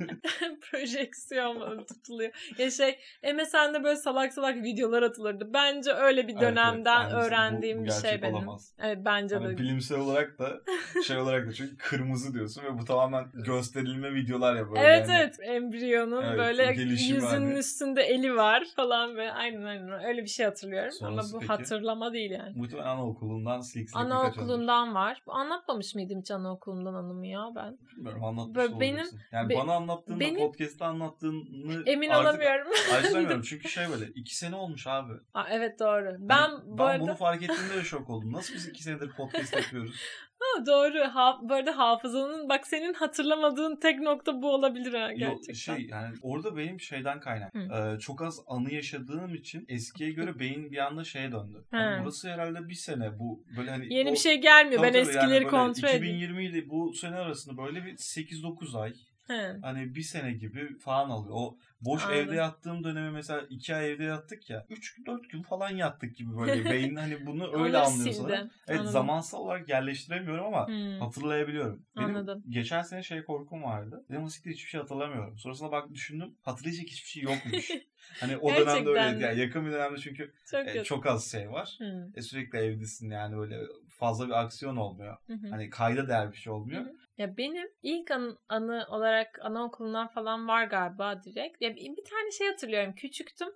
[0.71, 2.31] projeksiyon tutuluyor.
[2.57, 2.99] Ya şey
[3.33, 5.53] MSN'de böyle salak salak videolar atılırdı.
[5.53, 6.51] Bence öyle bir Evet, evet.
[6.55, 8.35] dönemden Yani bu- öğrendiğim bu bir şey benim.
[8.35, 8.73] olamaz.
[8.79, 9.57] Evet bence Hani de.
[9.57, 10.61] bilimsel olarak da
[11.07, 14.79] şey olarak da çünkü kırmızı diyorsun ve bu tamamen gösterilme videolar ya böyle.
[14.81, 15.19] Evet yani.
[15.21, 17.53] evet embriyonun Evet, böyle yüzünün hani.
[17.53, 21.59] üstünde eli var falan ve aynen aynen öyle bir şey hatırlıyorum Sonrası ama bu peki?
[21.59, 22.53] hatırlama değil yani.
[22.57, 24.05] Muhtemelen anaokulundan silik silik.
[24.05, 25.21] Anaokulundan var.
[25.27, 27.77] Anlatmamış mıydım hiç anaokulundan anımı ya ben?
[27.97, 29.07] Bilmiyorum anlatmış Böyle benim-.
[29.31, 32.67] Yani be- bana anlattığında benim- podcast'ta anlattığını Emin artık olamıyorum.
[32.93, 35.13] Açlamıyorum çünkü şey böyle iki sene olmuş abi.
[35.33, 36.15] Aa, evet doğru.
[36.19, 38.33] Ben Hani bu ben arada bunu fark ettiğimde de şok oldum.
[38.33, 39.95] Nasıl biz iki senedir podcast yapıyoruz?
[40.39, 40.99] Ha, doğru.
[41.13, 45.53] Ha, bu arada hafızanın bak senin hatırlamadığın tek nokta bu olabilir ha Yo, gerçekten.
[45.53, 47.53] şey yani orada benim şeyden kaynak.
[47.55, 47.59] Hı.
[47.59, 51.65] Ee, çok az anı yaşadığım için eskiye göre beyin bir anda şeye döndü.
[51.71, 51.77] He.
[51.77, 54.83] Hani burası herhalde bir sene bu böyle hani Yeni o- bir şey gelmiyor.
[54.83, 56.03] Ben eskileri yani kontrol edeyim.
[56.15, 58.93] 2020 ile bu sene arasında böyle bir 8-9 ay
[59.27, 59.55] He.
[59.61, 61.35] hani bir sene gibi falan alıyor.
[61.37, 62.19] O boş Anladım.
[62.19, 66.69] evde yattığım döneme mesela 2 ay evde yattık ya 3-4 gün falan yattık gibi böyle
[66.69, 68.51] beyin hani bunu öyle anlıyor sanırım.
[68.67, 68.91] Evet Anladım.
[68.91, 70.99] zamansal olarak yerleştiremiyorum ama Hmm.
[70.99, 71.85] hatırlayabiliyorum.
[71.97, 72.43] Benim Anladım.
[72.49, 74.05] geçen sene şey korkum vardı.
[74.09, 75.37] Dedim asiktir hiçbir şey hatırlamıyorum.
[75.37, 77.71] Sonrasında bak düşündüm hatırlayacak hiçbir şey yokmuş.
[78.19, 79.15] hani o dönemde Gerçekten öyleydi.
[79.17, 79.23] mi?
[79.23, 81.75] Yani yakın bir dönemde çünkü Çok e, çok az şey var.
[81.77, 82.17] Hmm.
[82.17, 85.17] E, sürekli evdesin yani böyle fazla bir aksiyon olmuyor.
[85.27, 85.49] Hı hı.
[85.49, 86.81] Hani kayda değer bir şey olmuyor.
[86.81, 86.93] Hı hı.
[87.17, 91.61] Ya benim ilk an, anı olarak anaokulundan falan var galiba direkt.
[91.61, 92.93] Ya bir, tane şey hatırlıyorum.
[92.93, 93.47] Küçüktüm.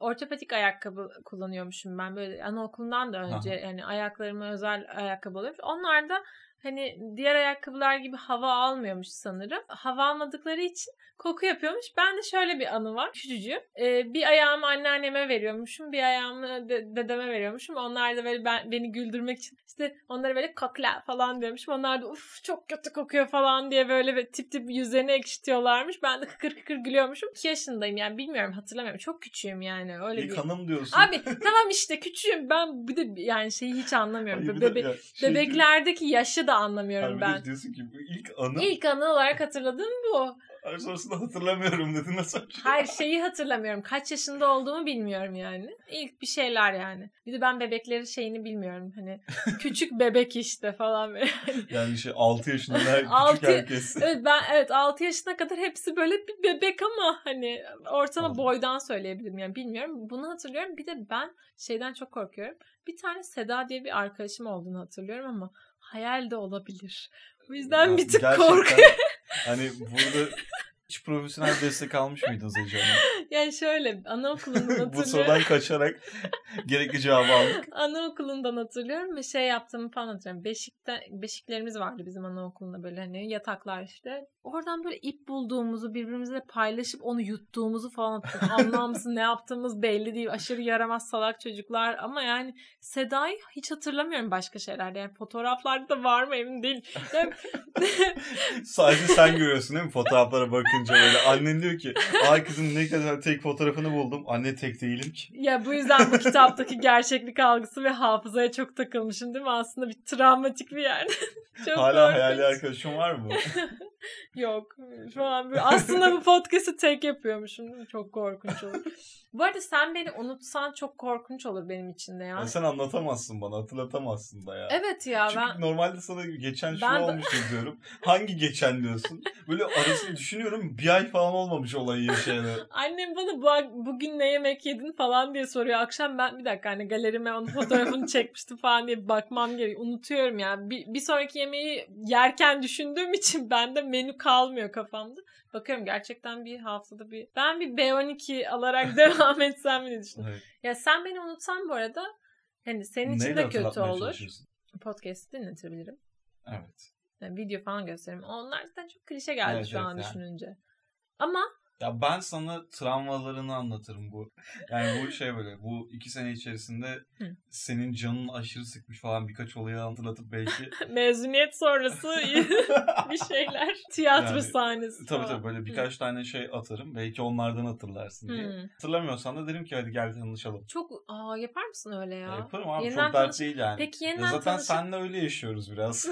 [0.00, 5.60] Ortopedik ayakkabı kullanıyormuşum ben böyle anaokulundan da önce yani ayaklarıma özel ayakkabı alıyormuş.
[5.62, 6.24] Onlar da
[6.62, 9.62] hani diğer ayakkabılar gibi hava almıyormuş sanırım.
[9.68, 11.86] Hava almadıkları için koku yapıyormuş.
[11.96, 13.12] Ben de şöyle bir anı var.
[13.12, 13.60] Küçücüğüm.
[13.80, 15.92] Ee, bir ayağımı anneanneme veriyormuşum.
[15.92, 17.76] Bir ayağımı de- dedeme veriyormuşum.
[17.76, 21.74] Onlar da böyle ben, beni güldürmek için işte onlara böyle kokla falan diyormuşum.
[21.74, 26.02] Onlar da uf çok kötü kokuyor falan diye böyle tip tip yüzlerini ekşitiyorlarmış.
[26.02, 27.28] Ben de kıkır kıkır gülüyormuşum.
[27.30, 28.98] 2 yaşındayım yani bilmiyorum hatırlamıyorum.
[28.98, 30.36] Çok küçüğüm yani öyle bir.
[30.36, 30.98] hanım diyorsun.
[31.00, 32.50] Abi tamam işte küçüğüm.
[32.50, 34.46] Ben bir de yani şeyi hiç anlamıyorum.
[34.46, 37.44] Hayır, Bebe- ya şey- bebeklerdeki yaşı da anlamıyorum de ben.
[37.44, 40.38] diyorsun ki bu ilk anı İlk anı olarak hatırladığım bu.
[40.62, 42.40] Hayır, sonrasında hatırlamıyorum dedin nasıl?
[42.62, 43.82] Hayır şeyi hatırlamıyorum.
[43.82, 45.76] Kaç yaşında olduğumu bilmiyorum yani.
[45.90, 47.10] İlk bir şeyler yani.
[47.26, 48.92] Bir de ben bebekleri şeyini bilmiyorum.
[48.96, 49.20] Hani
[49.58, 51.30] küçük bebek işte falan böyle.
[51.70, 53.00] Yani şey 6 yaşında her
[53.34, 53.96] küçük herkes.
[54.02, 57.62] Evet ben evet 6 yaşına kadar hepsi böyle bir bebek ama hani
[57.92, 60.10] ortama boydan söyleyebilirim yani bilmiyorum.
[60.10, 60.76] Bunu hatırlıyorum.
[60.76, 62.58] Bir de ben şeyden çok korkuyorum.
[62.86, 65.50] Bir tane Seda diye bir arkadaşım olduğunu hatırlıyorum ama
[65.92, 67.10] hayal de olabilir.
[67.50, 68.96] O yüzden Yani bir tık korkuyorum.
[69.28, 70.30] Hani burada
[70.88, 73.17] hiç profesyonel destek almış mıydınız Hanım?
[73.30, 75.04] Yani şöyle anaokulundan Bu hatırlıyorum.
[75.04, 76.00] sorudan kaçarak
[76.66, 77.68] gerekli cevabı aldık.
[77.72, 80.44] Anaokulundan hatırlıyorum ve şey yaptığımı falan hatırlıyorum.
[80.44, 84.26] Beşikte, beşiklerimiz vardı bizim anaokulunda böyle hani yataklar işte.
[84.44, 88.66] Oradan böyle ip bulduğumuzu birbirimizle paylaşıp onu yuttuğumuzu falan hatırlıyorum.
[88.74, 90.30] Anlamsız ne yaptığımız belli değil.
[90.32, 94.98] Aşırı yaramaz salak çocuklar ama yani Seda'yı hiç hatırlamıyorum başka şeylerde.
[94.98, 96.82] Yani fotoğraflarda da var mı emin değil.
[97.14, 97.32] Yani
[98.64, 101.18] Sadece sen görüyorsun değil mi fotoğraflara bakınca böyle.
[101.18, 101.94] Annen diyor ki
[102.30, 104.24] ay kızım ne kadar tek fotoğrafını buldum.
[104.26, 105.28] Anne tek değilim ki.
[105.34, 109.50] ya bu yüzden bu kitaptaki gerçeklik algısı ve hafızaya çok takılmışım değil mi?
[109.50, 110.86] Aslında bir travmatik bir
[111.64, 112.22] çok Hala korkunç.
[112.22, 113.28] hayali arkadaşın var mı?
[114.34, 114.76] Yok.
[115.14, 117.84] Şu an bir- aslında bu podcast'ı tek yapıyormuşum.
[117.84, 118.84] Çok korkunç olur.
[119.32, 122.38] bu arada sen beni unutsan çok korkunç olur benim için de ya.
[122.38, 124.68] Ya sen anlatamazsın bana hatırlatamazsın da ya.
[124.70, 127.80] Evet ya Çünkü ben normalde sana geçen şu Ben olmuştu diyorum.
[128.04, 129.22] Hangi geçen diyorsun?
[129.48, 132.68] Böyle arasını düşünüyorum bir ay falan olmamış olayı yaşayalı.
[132.70, 135.80] annem bana bu, bugün ne yemek yedin falan diye soruyor.
[135.80, 139.86] Akşam ben bir dakika hani galerime onun fotoğrafını çekmiştim falan diye bakmam gerekiyor.
[139.86, 140.70] Unutuyorum ya.
[140.70, 145.20] Bir, bir sonraki yemeği yerken düşündüğüm için bende menü kalmıyor kafamda.
[145.54, 150.34] Bakıyorum gerçekten bir haftada bir ben bir B12 alarak devam etsem mi diye düşünüyorum.
[150.38, 150.64] Evet.
[150.64, 152.04] Ya sen beni unutsan bu arada
[152.64, 154.18] hani senin için Neyle de kötü olur.
[154.80, 155.98] Podcast'ı dinletebilirim.
[156.46, 156.92] Evet.
[157.20, 158.22] Yani video falan gösteririm.
[158.22, 160.00] Onlar zaten çok klişe geldi Evet, şu evet an yani.
[160.00, 160.56] düşününce.
[161.18, 161.44] Ama
[161.80, 164.30] Ya ben sana travmalarını anlatırım bu.
[164.70, 166.98] Yani bu şey böyle bu iki sene içerisinde
[167.50, 172.08] senin canın aşırı sıkmış falan birkaç olayı hatırlatıp belki mezuniyet sonrası
[173.10, 173.76] bir şeyler.
[173.92, 175.28] Tiyatro Yani, sahnesi tabii falan.
[175.36, 176.94] tabii böyle birkaç tane şey atarım.
[176.94, 178.68] Belki onlardan hatırlarsın diye.
[178.72, 180.64] Hatırlamıyorsan da derim ki hadi gel tanışalım.
[180.66, 182.28] Çok aa, yapar mısın öyle ya?
[182.28, 183.78] Ya yaparım abi Yeniden çok dert tanış- değil yani.
[183.78, 186.08] Peki Ya yeniden zaten tanışıp- seninle öyle yaşıyoruz biraz.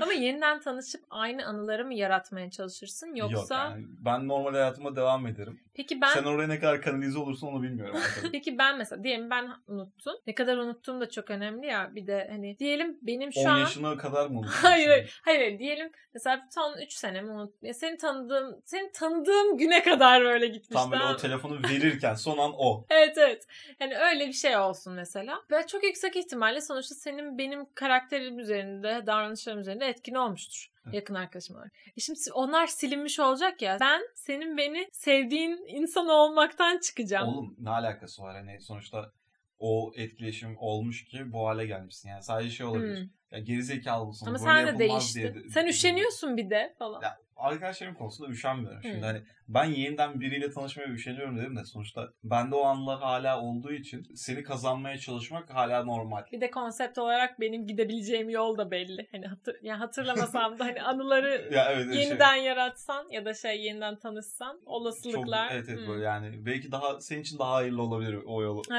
[0.00, 3.32] Ama yeniden tanışıp aynı anıları mı yaratmaya çalışırsın yoksa
[3.64, 5.60] Yok yani ben normal hayatıma devam ederim.
[5.74, 8.00] Peki ben Sen oraya ne kadar kanalize olursun onu bilmiyorum.
[8.32, 10.14] Peki ben mesela diyelim ben unuttum.
[10.26, 11.94] Ne kadar unuttuğum da çok önemli ya.
[11.94, 14.52] Bir de hani diyelim benim şu 10 an yaşına kadar mı unuttun?
[14.62, 15.58] Hayır, hayır, hayır.
[15.58, 17.54] Diyelim mesela son 3 sene mi unut.
[17.62, 20.80] Ya seni tanıdığım, seni tanıdığım güne kadar böyle gitmiş.
[20.80, 22.86] Tam böyle o telefonu verirken son an o.
[22.90, 23.46] Evet evet.
[23.80, 25.42] Yani öyle bir şey olsun mesela.
[25.50, 30.71] Ve çok yüksek ihtimalle sonuçta senin benim karakterim üzerinde, davranışlarım üzerinde etkin olmuştur.
[30.92, 31.72] Yakın arkadaşım olarak.
[31.96, 33.76] E şimdi onlar silinmiş olacak ya.
[33.80, 37.28] Ben senin beni sevdiğin insan olmaktan çıkacağım.
[37.28, 39.12] Oğlum ne alakası var hani sonuçta
[39.58, 42.08] o etkileşim olmuş ki bu hale gelmişsin.
[42.08, 43.00] Yani sadece şey olabilir.
[43.00, 43.08] Hmm.
[43.30, 44.26] Ya geri zekalı mısın?
[44.26, 45.20] Ama Böyle sen de değiştin.
[45.20, 47.02] diye Sen üşeniyorsun bir de falan.
[47.02, 48.82] Ya arkadaşlarım konusunda üşenmiyorum.
[48.82, 49.02] Şimdi Hmm.
[49.02, 54.06] hani ben yeniden biriyle tanışmaya üşeniyorum dedim de sonuçta bende o anlar hala olduğu için
[54.14, 56.22] seni kazanmaya çalışmak hala normal.
[56.32, 59.08] Bir de konsept olarak benim gidebileceğim yol da belli.
[59.12, 63.62] Hani hatır, yani hatırlamasam da hani anıları Ya evet şey- yeniden yaratsan ya da şey
[63.62, 65.48] yeniden tanışsan çok olasılıklar.
[65.52, 65.88] evet evet Hmm.
[65.88, 68.62] böyle yani belki daha senin için daha hayırlı olabilir o yolu.
[68.70, 68.74] He.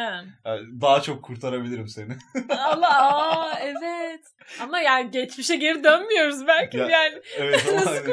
[0.46, 2.14] Yani daha çok kurtarabilirim seni.
[2.60, 4.22] Allah aa evet.
[4.62, 7.22] Ama yani geçmişe geri dönmüyoruz belki Ya, yani.
[7.38, 8.06] evet Nasıl hani,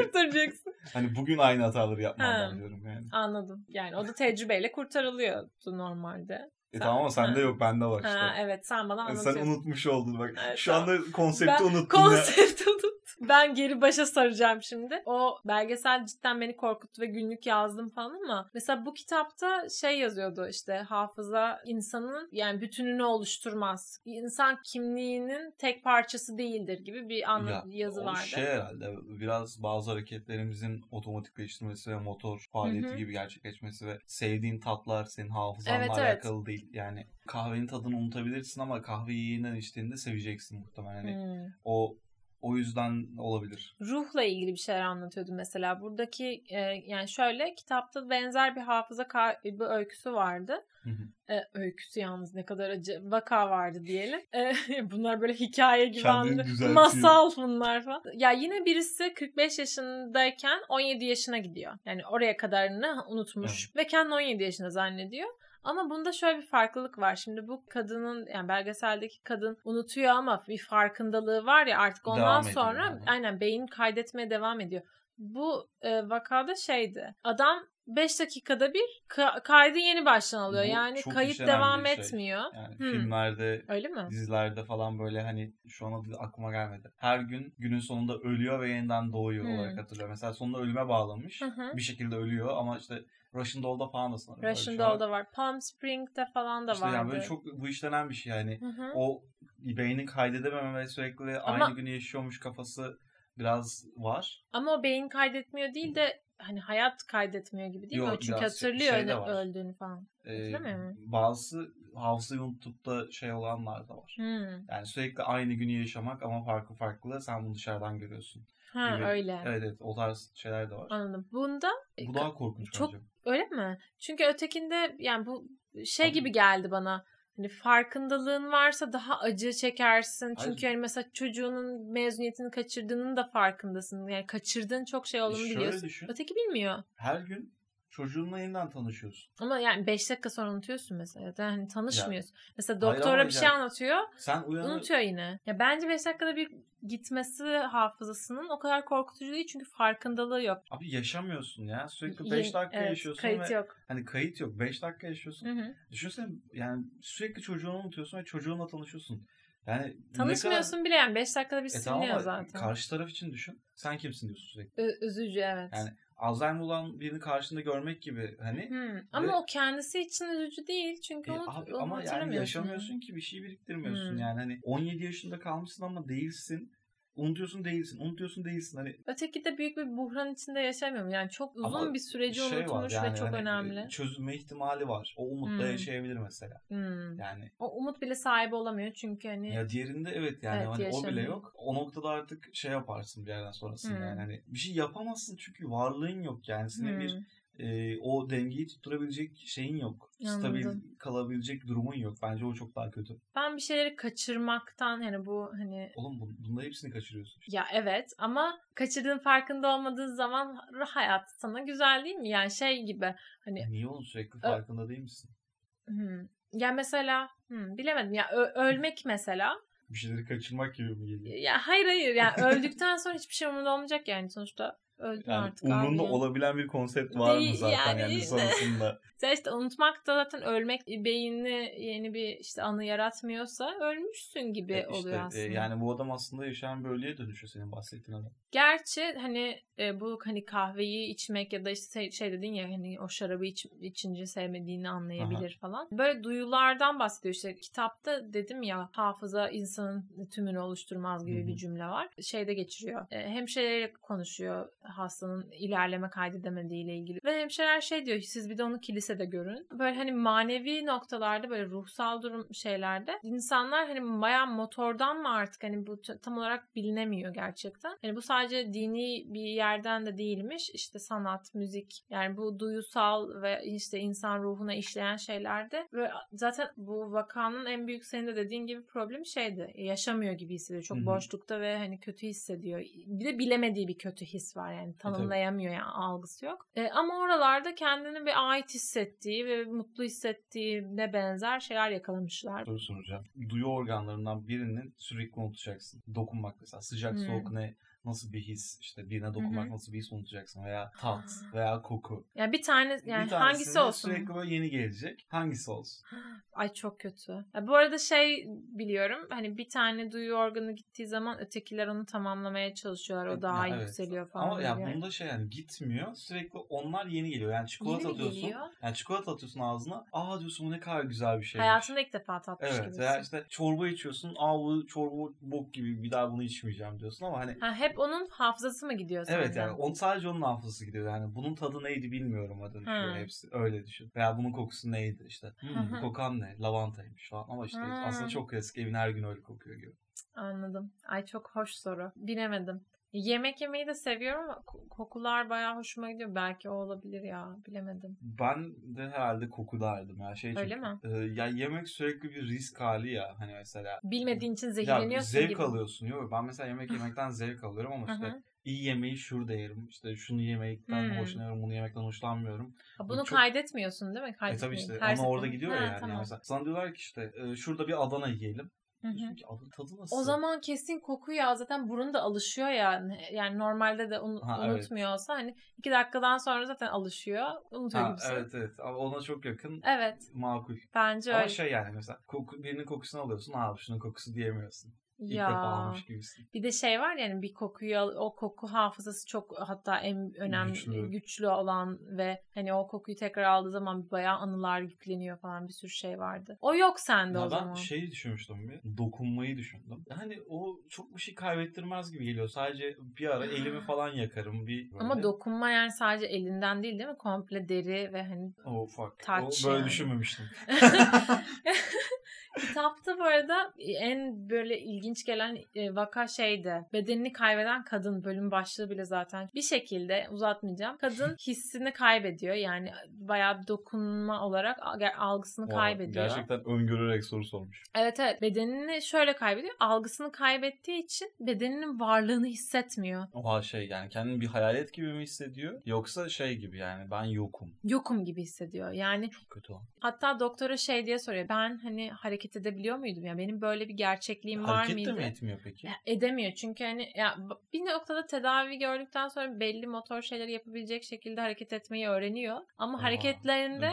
[0.44, 0.74] kurtaracaksın?
[0.92, 2.02] hani bugün aynı hataları Ha.
[2.02, 3.06] yapmam diyorum yani.
[3.12, 3.64] Anladım.
[3.68, 6.50] Yani o da tecrübeyle kurtarılıyordu normalde.
[6.72, 8.08] E Sen- tamam ama sende yok bende var işte.
[8.18, 9.40] Ha evet sen bana Yani anlatıyorsun.
[9.40, 10.30] sen unutmuş oldun bak.
[10.46, 10.88] Evet, Şu tamam.
[10.88, 12.04] anda konsepti Ben unuttun ya.
[12.04, 12.90] Konsepti unuttum.
[13.28, 15.02] Ben geri başa saracağım şimdi.
[15.06, 20.48] O belgesel cidden beni korkuttu ve günlük yazdım falan ama mesela bu kitapta şey yazıyordu
[20.48, 24.00] işte hafıza insanın yani bütününü oluşturmaz.
[24.04, 28.26] İnsan kimliğinin tek parçası değildir gibi bir anla- Ya, yazı o vardı.
[28.26, 32.96] şey herhalde biraz bazı hareketlerimizin otomatikleştirmesi ve motor faaliyeti Hı hı.
[32.96, 36.08] gibi gerçekleşmesi ve sevdiğin tatlar senin hafızanla Evet, evet.
[36.08, 36.74] alakalı değil.
[36.74, 40.96] Yani kahvenin tadını unutabilirsin ama kahveyi yeniden içtiğinde seveceksin muhtemelen.
[41.04, 41.52] Hani Hmm.
[41.64, 41.96] o
[42.42, 43.76] o yüzden olabilir.
[43.80, 45.80] ruhla ilgili bir şeyler anlatıyordu mesela.
[45.80, 50.64] Buradaki e, yani şöyle kitapta benzer bir hafıza kaybı öyküsü vardı.
[50.82, 51.32] Hı hı.
[51.34, 54.20] E, öyküsü yalnız ne kadar acı vaka vardı diyelim.
[54.34, 54.52] E,
[54.90, 58.02] bunlar böyle hikaye gibi anlı- masal bunlar falan.
[58.14, 61.78] Ya yine birisi 45 yaşındayken 17 yaşına gidiyor.
[61.84, 65.28] Yani oraya kadarını unutmuş ve kendini 17 yaşında zannediyor.
[65.64, 67.16] Ama bunda şöyle bir farklılık var.
[67.16, 72.44] Şimdi bu kadının yani belgeseldeki kadın unutuyor ama bir farkındalığı var ya artık ondan Devam
[72.44, 73.00] sonra yani.
[73.06, 74.82] aynen beyin kaydetmeye devam ediyor.
[75.18, 77.14] Bu e, vakada şeydi.
[77.24, 80.64] Adam 5 dakikada bir ka- kaydı yeni baştan alıyor.
[80.64, 81.92] Bu yani kayıt devam şey.
[81.94, 82.42] etmiyor.
[82.54, 82.90] Yani Hmm.
[82.90, 84.06] filmlerde Öyle mi?
[84.10, 86.92] dizilerde falan böyle hani şu an aklıma gelmedi.
[86.96, 89.58] Her gün günün sonunda ölüyor ve yeniden doğuyor Hmm.
[89.58, 90.10] olarak hatırlıyorum.
[90.10, 91.40] Mesela sonunda ölüme bağlamış.
[91.42, 91.76] Hı hı.
[91.76, 93.02] Bir şekilde ölüyor ama işte
[93.34, 94.42] Russian Doll'da falan da sanırım.
[94.50, 94.90] Russian şey var.
[94.92, 95.26] Doll'da var.
[95.32, 96.96] Palm Spring'de falan da İşte vardı.
[96.96, 98.60] yani böyle çok bu işlenen bir şey yani.
[98.60, 98.92] Hı hı.
[98.94, 99.22] O
[99.58, 102.98] beynin kaydedememe ve sürekli Ama- aynı günü yaşıyormuş kafası
[103.40, 104.44] biraz var.
[104.52, 108.06] Ama o beyin kaydetmiyor değil de hani hayat kaydetmiyor gibi değil mi?
[108.08, 110.06] Yok, O çünkü şey- hatırlıyor şey öldüğünü falan.
[110.24, 111.12] Ee, Hatırlamıyor musun?
[111.12, 114.12] bazı hafızayı unutup da şey olanlar da var.
[114.16, 114.66] Hmm.
[114.68, 118.46] Yani sürekli aynı günü yaşamak ama farklı farklı sen bunu dışarıdan görüyorsun.
[118.72, 119.04] Ha gibi.
[119.04, 119.40] öyle.
[119.46, 120.86] Evet evet o tarz şeyler de var.
[120.90, 121.28] Anladım.
[121.32, 121.68] Bunda
[122.06, 123.04] Bu daha korkunç çok- bence.
[123.24, 123.78] öyle mi?
[123.98, 125.48] Çünkü ötekinde yani bu
[125.84, 126.18] şey Tabii.
[126.18, 127.04] gibi geldi bana.
[127.40, 130.34] Hani farkındalığın varsa daha acı çekersin.
[130.36, 130.48] Hayır.
[130.50, 134.08] Çünkü hani mesela çocuğunun mezuniyetini kaçırdığının da farkındasın.
[134.08, 135.82] Yani kaçırdığın çok şey olduğunu E şöyle biliyorsun.
[135.82, 136.06] düşün.
[136.10, 136.82] Öteki bilmiyor.
[136.96, 137.54] Her gün
[137.90, 139.32] çocuğunla yeniden tanışıyorsun.
[139.40, 141.32] Ama yani 5 dakika sonra unutuyorsun mesela.
[141.38, 142.36] Yani tanışmıyorsun.
[142.56, 143.98] Mesela Hayır doktora bir şey yani- anlatıyor.
[144.16, 144.68] Sen uyanır...
[144.70, 145.38] Unutuyor yine.
[145.46, 146.50] Ya bence 5 dakikada bir
[146.88, 150.62] gitmesi hafızasının o kadar korkutucu değil çünkü farkındalığı yok.
[150.70, 151.88] Abi yaşamıyorsun ya.
[151.88, 153.76] Sürekli Yeni- 5 dakika evet, yaşıyorsun Kayıt ve yok.
[153.88, 154.58] hani kayıt yok.
[154.58, 155.46] 5 dakika yaşıyorsun.
[155.46, 155.74] Hı hı.
[155.90, 159.26] Düşünsene yani sürekli çocuğunu unutuyorsun ve çocuğunla tanışıyorsun.
[159.66, 162.60] Yani ne kadar- Tanışmıyorsun bile yani 5 dakikada bir E tamam siliniyor zaten.
[162.60, 163.62] karşı taraf için düşün.
[163.74, 164.82] Sen kimsin diyorsun sürekli.
[164.82, 165.70] Ö- üzücü evet.
[165.74, 165.90] Yani
[166.20, 168.70] Alzheimer olan birini karşında görmek gibi hani.
[168.70, 169.02] Hı.
[169.12, 173.00] Ama Ve- o kendisi için üzücü değil çünkü E, onu, abi onu ama yani yaşamıyorsun
[173.00, 174.18] ki bir şey biriktirmiyorsun Hmm.
[174.18, 176.72] yani hani 17 yaşında kalmışsın ama değilsin.
[177.16, 178.00] Unutuyorsun değilsin.
[178.00, 178.78] Unutuyorsun değilsin.
[178.78, 181.12] Hani Öteki de büyük bir buhran içinde yaşamıyor mu?
[181.12, 183.88] Yani çok uzun Ama bir süreci şey unutmuş yani ve çok hani önemli.
[183.88, 185.14] çözülme ihtimali var.
[185.16, 185.70] O umutla Hmm.
[185.72, 186.60] yaşayabilir mesela.
[186.68, 187.18] Hmm.
[187.18, 191.06] Yani O umut bile sahibi olamıyor çünkü hani ya diğerinde evet yani Evet, hani o
[191.08, 191.52] bile yok.
[191.54, 194.02] O noktada artık şey yaparsın bir yerden sonrasında Hmm.
[194.06, 197.00] yani hani bir şey yapamazsın çünkü varlığın yok yani senin Hmm.
[197.00, 197.18] bir
[197.62, 200.10] e, o dengeyi tutturabilecek şeyin yok.
[200.24, 200.84] Stabil Anladım.
[200.98, 202.18] kalabilecek durumun yok.
[202.22, 203.20] Bence o çok daha kötü.
[203.34, 207.42] ben bir şeyleri kaçırmaktan hani bu hani Oğlum bu- bunda hepsini kaçırıyorsun.
[207.48, 212.28] ya evet ama kaçırdığın farkında olmadığın zaman hayat sana güzel değil mi?
[212.28, 215.30] Yani şey gibi hani Niye oğlum sürekli farkında değil misin?
[215.86, 221.36] hmm, ya mesela hmm, bilemedim ya ö- ölmek mesela Bir şeyleri kaçırmak gibi mi geliyor?
[221.36, 225.64] ya hayır hayır yani öldükten sonra hiçbir şey umurunda olmayacak yani sonuçta Öldün Yani artık
[225.64, 226.12] umrunda abi.
[226.12, 228.26] olabilen bir konsept var mı zaten yani yani, işte.
[228.26, 229.00] sonrasında?
[229.16, 234.78] Sen işte unutmak da zaten ölmek beynini yeni bir işte anı yaratmıyorsa ölmüşsün gibi E
[234.78, 235.42] işte, oluyor e, aslında.
[235.44, 238.30] yani bu adam aslında yaşayan bir ölüye dönüşüyor senin bahsettiğin adam.
[238.52, 243.08] Gerçi hani e, bu hani kahveyi içmek ya da işte şey, dedin ya hani o
[243.08, 245.88] şarabı iç, içince sevmediğini anlayabilir falan.
[245.92, 251.46] Böyle duyulardan bahsediyor işte kitapta dedim ya hafıza insanın tümünü oluşturmaz gibi Hı hı.
[251.46, 252.08] bir cümle var.
[252.22, 253.06] Şeyde geçiriyor.
[253.10, 257.20] E, hemşireyle konuşuyor hastanın ilerleme kaydedemediği ile ilgili.
[257.24, 259.66] Ve hemşireler şey diyor siz bir de onu kilisede görün.
[259.72, 265.86] Böyle hani manevi noktalarda böyle ruhsal durum şeylerde insanlar hani bayağı motordan mı artık hani
[265.86, 267.96] bu tam olarak bilinemiyor gerçekten.
[268.02, 270.70] Hani bu sadece dini bir yerden de değilmiş.
[270.70, 277.12] İşte sanat, müzik yani bu duyusal ve işte insan ruhuna işleyen şeylerde ve zaten bu
[277.12, 279.72] vakanın en büyük senin de dediğin gibi problemi şeydi.
[279.74, 280.82] Yaşamıyor gibi hissediyor.
[280.82, 281.06] Çok Hı hı.
[281.06, 282.80] boşlukta ve hani kötü hissediyor.
[283.06, 286.66] Bir de bilemediği bir kötü his var yani tanımlayamıyor yani algısı yok.
[286.76, 292.64] E, ama oralarda kendini bir ait hissettiği ve mutlu hissettiğine benzer şeyler yakalamışlar.
[292.64, 293.24] Soru soracağım.
[293.48, 296.02] Duyu organlarından birinin sürekli unutacaksın.
[296.14, 296.80] Dokunmak mesela.
[296.80, 297.26] Sıcak Hmm.
[297.26, 297.74] soğuk ne?
[298.04, 298.78] Nasıl bir his?
[298.80, 299.74] İşte birine dokunmak Hı hı.
[299.74, 300.64] nasıl bir his unutacaksın?
[300.64, 302.24] Veya tat veya koku.
[302.34, 304.08] Yani bir tane yani bir hangisi olsun?
[304.10, 305.26] Sürekli böyle yeni gelecek.
[305.28, 306.06] Hangisi olsun?
[306.52, 307.32] Ay çok kötü.
[307.54, 312.74] Ya bu arada şey biliyorum hani bir tane duyu organı gittiği zaman ötekiler onu tamamlamaya
[312.74, 313.26] çalışıyorlar.
[313.26, 313.86] O Evet, daha ya evet.
[313.86, 314.50] yükseliyor falan.
[314.50, 314.94] Ama ya böyle.
[314.94, 316.14] bunda şey yani gitmiyor.
[316.14, 317.52] Sürekli onlar yeni geliyor.
[317.52, 318.40] Yani çikolata Yeni atıyorsun.
[318.40, 318.60] geliyor?
[318.82, 320.06] Yani çikolata atıyorsun ağzına.
[320.12, 321.60] Aa diyorsun bu ne kadar güzel bir şey.
[321.60, 323.00] Hayatında ilk defa tatmış Evet gibisin.
[323.00, 324.34] veya işte çorba içiyorsun.
[324.38, 328.28] Aa bu çorba bok gibi bir daha bunu içmeyeceğim diyorsun ama hani Ha, hep onun
[328.28, 329.60] hafızası mı gidiyor Evet senden?
[329.60, 331.06] yani on, sadece onun hafızası gidiyor.
[331.06, 333.16] Yani bunun tadı neydi bilmiyorum adı düşüyor Ha.
[333.18, 333.48] hepsi.
[333.52, 334.12] Öyle düşün.
[334.16, 335.52] Veya bunun kokusu neydi işte.
[335.60, 336.56] Hmm, bu kokan ne?
[336.60, 337.46] Lavantaymış falan.
[337.48, 338.02] Ama işte Ha.
[338.04, 338.78] aslında çok klasik.
[338.78, 339.92] Evin her gün öyle kokuyor gibi.
[340.34, 340.92] Anladım.
[341.08, 342.12] Ay çok hoş soru.
[342.16, 342.80] Bilemedim.
[343.12, 346.34] Yemek yemeyi de seviyorum ama ko- kokular bayağı hoşuma gidiyor.
[346.34, 347.56] Belki o olabilir ya.
[347.66, 348.18] Bilemedim.
[348.20, 350.20] Ben de herhalde koku derdim.
[350.20, 350.98] Ya şey Öyle çünkü, mi?
[351.04, 353.34] e, ya yemek sürekli bir risk hali ya.
[353.38, 355.62] Hani mesela Bilmediğin için ya zehirleniyorsun zevk gibi.
[355.62, 356.06] alıyorsun.
[356.06, 359.86] Yok ben mesela yemek yemekten zevk alıyorum ama işte iyi yemeği şurada yerim.
[359.90, 361.16] İşte şunu yemekten Hmm.
[361.18, 362.74] hoşlanıyorum, bunu yemekten hoşlanmıyorum.
[362.98, 364.36] Ha, bunu çok- kaydetmiyorsun değil mi?
[364.50, 366.00] E tabii işte Her ama orada gidiyor Ha, ya yani.
[366.00, 366.18] tamam.
[366.18, 368.70] Mesela sana diyorlar ki işte şurada bir Adana yiyelim.
[369.02, 369.12] Hı hı.
[369.18, 370.16] Diyorsun ki Adana tadı nasıl?
[370.16, 373.02] O zaman kesin koku ya zaten burun da alışıyor ya.
[373.32, 374.74] Yani normalde de un- Ha, evet.
[374.76, 377.46] unutmuyor olsa hani iki dakikadan sonra zaten alışıyor.
[377.70, 378.34] Unutuyor Ha, gibisin.
[378.34, 380.22] evet evet ama ona çok yakın Evet.
[380.34, 380.76] makul.
[380.94, 381.48] Bence Ama öyle.
[381.48, 384.94] şey yani mesela koku, birinin kokusunu alıyorsun abi şunun kokusu diyemiyorsun.
[385.20, 385.48] İlk ya.
[385.48, 386.46] defa almış gibisin.
[386.54, 391.10] Bir de şey var yani bir kokuyu o koku hafızası çok hatta en önemli Güçlü.
[391.10, 395.90] güçlü, olan ve hani o kokuyu tekrar aldığı zaman bayağı anılar yükleniyor falan bir sürü
[395.90, 396.58] şey vardı.
[396.60, 397.74] O yok sende Ya o ben zaman.
[397.74, 398.98] şeyi düşünmüştüm bir.
[398.98, 400.04] Dokunmayı düşündüm.
[400.10, 402.48] Hani o çok bir şey kaybettirmez gibi geliyor.
[402.48, 405.04] Sadece bir ara elimi falan yakarım bir böyle.
[405.04, 407.16] Ama dokunma yani sadece elinden değil değil mi?
[407.18, 409.18] Komple deri ve hani Oh fuck.
[409.18, 409.86] Touch o, böyle yani.
[409.86, 410.44] düşünmemiştim.
[412.58, 416.86] Kitapta bu arada en böyle ilginç gelen e, vaka şeydi.
[416.92, 420.96] Bedenini kaybeden kadın bölüm başlığı bile zaten bir şekilde uzatmayacağım.
[420.98, 422.54] Kadın hissini kaybediyor.
[422.54, 426.26] Yani bayağı bir dokunma olarak al- algısını Vay, kaybediyor.
[426.26, 427.84] Gerçekten öngörerek soru sormuş.
[427.94, 429.74] Evet evet bedenini şöyle kaybediyor.
[429.80, 433.26] Algısını kaybettiği için bedeninin varlığını hissetmiyor.
[433.32, 435.80] Oha şey yani kendini bir hayalet gibi mi hissediyor?
[435.86, 437.74] Yoksa şey gibi yani ben yokum.
[437.84, 438.92] Yokum gibi hissediyor.
[438.92, 441.48] Yani Çok kötü hatta doktora şey diye soruyor.
[441.48, 443.26] Ben hani hareket edebiliyor muydum?
[443.26, 445.08] Ya benim böyle bir gerçekliğim var Hareket mıydı?
[445.10, 445.86] de mi etmiyor peki?
[445.86, 447.36] Ya Edemiyor çünkü hani ya
[447.72, 452.56] bir noktada tedavi gördükten sonra belli motor şeyleri yapabilecek şekilde hareket etmeyi öğreniyor.
[452.78, 453.92] Ama Oha, hareketlerinde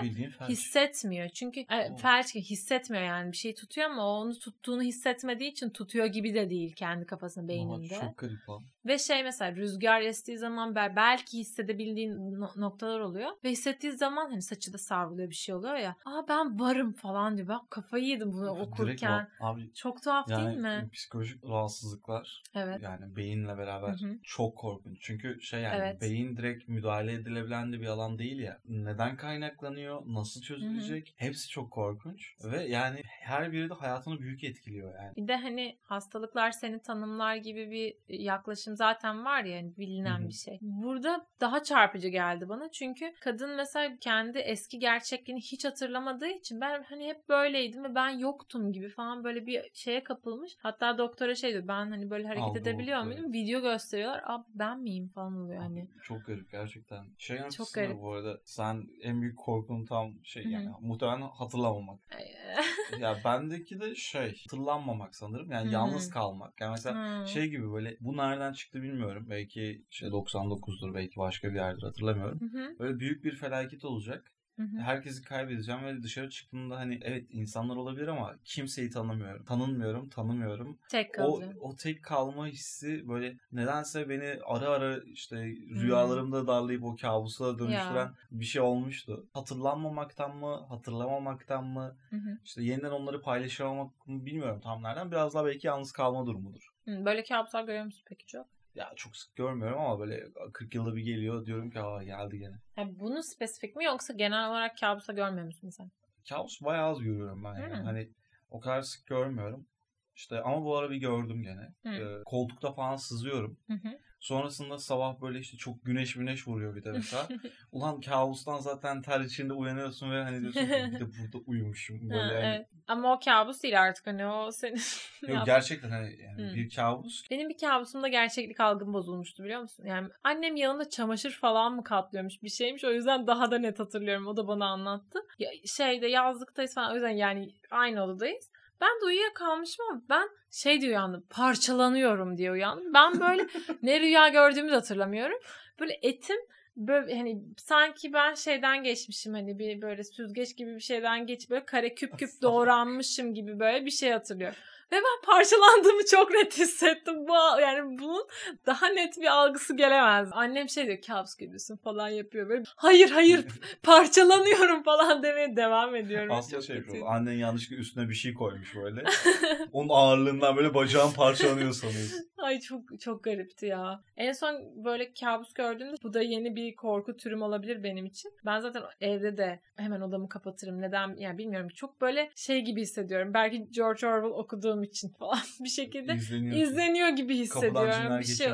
[0.49, 1.29] hissetmiyor.
[1.29, 6.05] Çünkü e, felç hissetmiyor yani bir şey tutuyor ama o onu tuttuğunu hissetmediği için tutuyor
[6.05, 7.87] gibi de değil kendi kafasında beyninde.
[7.99, 8.63] çok garip lan.
[8.85, 13.29] Ve şey mesela rüzgar estiği zaman bel- belki hissedebildiğin no- noktalar oluyor.
[13.43, 15.95] Ve hissettiği zaman hani saçı da savruluyor bir şey oluyor ya.
[16.05, 17.47] Aa ben varım falan diyor.
[17.47, 19.27] Ben kafayı yedim bunu Direkt okurken.
[19.39, 20.89] o- Abi Çok tuhaf yani değil mi?
[20.93, 22.81] psikolojik rahatsızlıklar Evet.
[22.83, 24.17] yani beyinle beraber Hı hı.
[24.23, 24.97] çok korkunç.
[25.01, 26.01] Çünkü şey yani Evet.
[26.01, 28.57] beyin direkt müdahale edilebilen de bir alan değil ya.
[28.65, 30.01] Neden kaynaklanıyor?
[30.05, 31.13] Nasıl çözülecek?
[31.17, 32.33] Hepsi çok korkunç.
[32.43, 35.15] Ve yani her biri de hayatını büyük etkiliyor yani.
[35.15, 40.23] Bir de hani hastalıklar seni tanımlar gibi bir yaklaşım zaten var ya hani bilinen Hı
[40.23, 40.27] hı.
[40.27, 40.57] bir şey.
[40.61, 46.83] Burada daha çarpıcı geldi bana çünkü kadın mesela kendi eski gerçekliğini hiç hatırlamadığı için ben
[46.83, 50.57] hani hep böyleydim ve ben yoktum gibi falan böyle bir şeye kapılmış.
[50.59, 53.17] Hatta doktora şey diyor ben hani böyle hareket Algı edebiliyor bozukluğu.
[53.21, 53.33] muyum?
[53.33, 54.21] Video gösteriyorlar.
[54.25, 55.87] Abi ben miyim falan oluyor hani.
[56.03, 57.05] Çok garip gerçekten.
[57.17, 58.01] Şey Çok garip.
[58.01, 60.51] bu arada sen en büyük korkun tam şey Hı hı.
[60.51, 61.99] yani muhtemelen hatırlamamak.
[62.99, 65.51] ya bendeki de şey hatırlanmamak sanırım.
[65.51, 65.73] Yani Hı hı.
[65.73, 66.61] yalnız kalmak.
[66.61, 67.27] Yani mesela Hmm.
[67.27, 69.25] şey gibi böyle bu nereden çıktı bilmiyorum.
[69.29, 72.39] Belki şey 99'dur belki başka bir yerdir hatırlamıyorum.
[72.41, 74.31] Hı hı, Böyle büyük bir felaket olacak.
[74.57, 74.77] Hı hı.
[74.77, 79.45] Herkesi kaybedeceğim ve dışarı çıktığımda hani evet insanlar olabilir ama kimseyi tanımıyorum.
[79.45, 80.79] Tanınmıyorum, tanımıyorum.
[80.89, 81.57] Tek O, kalacağım.
[81.61, 85.35] o tek kalma hissi böyle nedense beni ara ara işte
[85.81, 89.27] rüyalarımda darlayıp o kabusa dönüştüren bir şey olmuştu.
[89.33, 92.37] Hatırlanmamaktan mı, hatırlamamaktan mı, Hı hı.
[92.43, 95.11] işte yeniden onları paylaşamamak mı bilmiyorum tam nereden.
[95.11, 96.67] Biraz daha belki yalnız kalma durumudur.
[96.85, 98.56] Hı, Böyle kabuslar görüyor musun peki çok?
[98.77, 102.55] Ya çok sık görmüyorum ama böyle 40 yılda bir geliyor diyorum ki aa geldi gene.
[102.77, 105.91] Yani bunu spesifik mi yoksa genel olarak kabusa görmüyor musun sen?
[106.29, 107.75] Kabus bayağı az görüyorum ben yani.
[107.75, 107.83] Hmm.
[107.83, 108.09] Hani
[108.51, 109.67] o kadar sık görmüyorum.
[110.15, 111.73] İşte ama bu ara bir gördüm gene.
[111.81, 111.91] Hmm.
[111.91, 113.57] Ee, koltukta falan sızıyorum.
[113.67, 113.99] Hı hı.
[114.19, 117.27] Sonrasında sabah böyle işte çok güneş güneş vuruyor bir de mesela.
[117.71, 121.97] Ulan kabustan zaten ter içinde uyanıyorsun ve hani diyorsun bir de burada uyumuşum.
[122.09, 122.45] Böyle Ha, yani.
[122.45, 122.67] evet.
[122.87, 124.81] Ama o kabus değil artık hani o senin.
[125.27, 126.55] Yok gerçekten hani yani Hmm.
[126.55, 127.23] bir kabus.
[127.31, 129.85] Benim bir kabusumda gerçeklik algım bozulmuştu biliyor musun?
[129.85, 132.83] Yani annem yanında çamaşır falan mı katlıyormuş bir şeymiş.
[132.83, 134.27] O yüzden daha da net hatırlıyorum.
[134.27, 135.19] O da bana anlattı.
[135.39, 138.51] Ya, şeyde yazlıktayız falan o yüzden yani aynı odadayız.
[138.81, 141.25] Ben de uyuyakalmışım ama ben şey diye uyandım.
[141.29, 142.93] Parçalanıyorum diye uyandım.
[142.93, 143.47] Ben böyle
[143.83, 145.39] ne rüya gördüğümü de hatırlamıyorum.
[145.79, 146.37] Böyle etim
[146.77, 151.65] böyle hani sanki ben şeyden geçmişim hani bir böyle süzgeç gibi bir şeyden geç böyle
[151.65, 154.57] kare küp küp doğranmışım gibi böyle bir şey hatırlıyorum.
[154.91, 157.27] Ve ben parçalandığımı çok net hissettim.
[157.27, 158.27] Bu yani bunun
[158.65, 160.29] daha net bir algısı gelemez.
[160.31, 162.63] Annem şey diyor kabus gibisin falan yapıyor böyle.
[162.75, 163.45] Hayır hayır
[163.83, 166.31] parçalanıyorum falan demeye devam ediyorum.
[166.31, 167.07] Aslında şey yapıyor.
[167.07, 169.03] Annen yanlışlıkla üstüne bir şey koymuş böyle.
[169.71, 172.27] Onun ağırlığından böyle bacağın parçalanıyor sanıyorsun.
[172.37, 174.03] Ay çok çok garipti ya.
[174.17, 178.31] En son böyle kabus gördüğümde bu da yeni bir korku türüm olabilir benim için.
[178.45, 180.81] Ben zaten evde de hemen odamı kapatırım.
[180.81, 181.69] Neden yani bilmiyorum.
[181.75, 183.33] Çok böyle şey gibi hissediyorum.
[183.33, 186.61] Belki George Orwell okuduğum için falan bir şekilde İzleniyorsun.
[186.61, 188.19] izleniyor gibi hissediyorum.
[188.19, 188.47] Bir şey.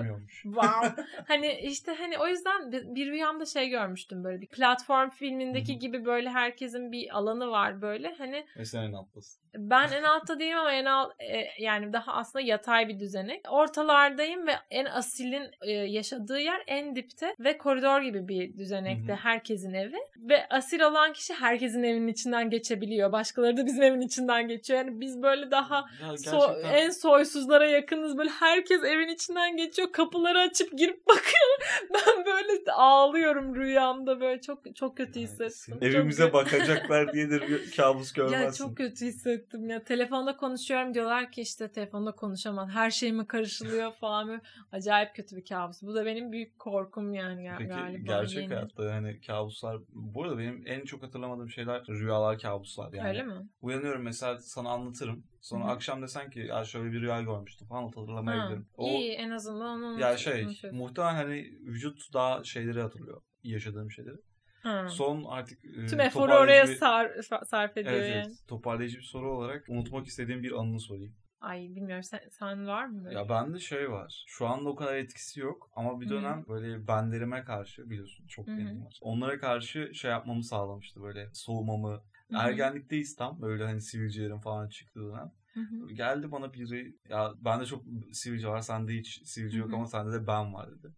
[0.44, 1.04] Wow.
[1.28, 6.30] hani işte hani o yüzden bir, rüyamda şey görmüştüm böyle bir platform filmindeki gibi böyle
[6.30, 8.16] herkesin bir alanı var böyle.
[8.18, 9.42] Hani Ve sen en alttasın.
[9.56, 13.42] ben en altta değilim ama en alt e, yani daha aslında yatay bir düzenek.
[13.52, 19.74] Ortalardayım ve en asilin e, yaşadığı yer en dipte ve koridor gibi bir düzenekte herkesin
[19.74, 19.98] evi.
[20.18, 23.12] Ve asil olan kişi herkesin evinin içinden geçebiliyor.
[23.12, 24.80] Başkaları da bizim evin içinden geçiyor.
[24.80, 28.18] Yani biz böyle daha Ya so- en soysuzlara yakınız.
[28.18, 29.92] Böyle herkes evin içinden geçiyor.
[29.92, 31.80] Kapıları açıp girip bakıyor.
[31.94, 35.74] Ben böyle ağlıyorum rüyamda böyle çok çok kötü Yani hissettim.
[35.74, 36.34] Çok Evimize kötü.
[36.34, 37.40] bakacaklar diye de
[37.78, 38.66] kabus Ya görmezsin.
[38.68, 39.84] çok kötü hissettim ya.
[39.84, 42.70] Telefonda konuşuyorum diyorlar ki işte telefonda konuşamam.
[42.70, 44.42] Her şeyime karışılıyor falan.
[44.72, 45.82] Acayip kötü bir kabus.
[45.82, 48.14] Bu da benim büyük korkum yani Peki galiba.
[48.20, 48.54] gerçek yeni.
[48.54, 53.08] hayatta hani kabuslar bu arada benim en çok hatırlamadığım şeyler rüyalar kabuslar yani.
[53.10, 53.34] Öyle mi?
[53.62, 55.24] Uyanıyorum mesela sana anlatırım.
[55.44, 55.72] Sonra Hı hı.
[55.72, 58.68] akşam desen ki ya şöyle bir rüya görmüştüm falan Ha, hatırlamayabilirim.
[58.78, 60.80] O İyi en azından onu ya şey unutuyorsun.
[60.80, 63.22] muhtemelen hani vücut daha şeyleri hatırlıyor.
[63.44, 64.18] yaşadığım şeyleri.
[64.64, 64.88] Ha.
[64.90, 68.26] Son artık e, Tüm eforu toparlayıcı oraya bir- sar, sarf ediyor Evet, yani.
[68.26, 68.48] evet.
[68.48, 71.16] Toparlayıcı bir soru olarak unutmak istediğim bir anını sorayım.
[71.42, 73.06] Ay bilmiyorum sen, sen var mı?
[73.06, 73.16] böyle?
[73.16, 74.24] Ya bende şey var.
[74.28, 76.10] Şu anda o kadar etkisi yok ama bir Hı.
[76.10, 78.58] dönem böyle benlerime karşı biliyorsun çok Hı hı.
[78.58, 78.98] benim var.
[79.02, 82.04] Onlara karşı şey yapmamı sağlamıştı böyle soğumamı.
[82.34, 82.48] Hı hı.
[82.48, 85.32] Ergenlikteyiz tam böyle hani sivilcelerin falan çıktığı dönem.
[85.54, 85.94] Hı hı.
[85.94, 89.76] Geldi bana biri ya bende çok sivilce var sende hiç sivilce yok Hı hı.
[89.76, 90.94] ama sende de ben var dedi.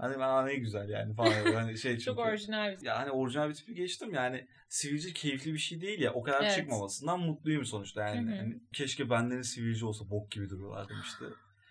[0.00, 1.52] Hani ben "Aa, ne güzel yani falan.
[1.54, 2.04] Hani şey çünkü.
[2.04, 6.00] Çok orijinal bir Ya hani orijinal bir tipi geçtim yani sivilce keyifli bir şey değil
[6.00, 6.56] ya o kadar Evet.
[6.56, 8.36] çıkmamasından mutluyum sonuçta yani.
[8.36, 11.24] Hani keşke benden sivilce olsa bok gibi duruyorlar demişti.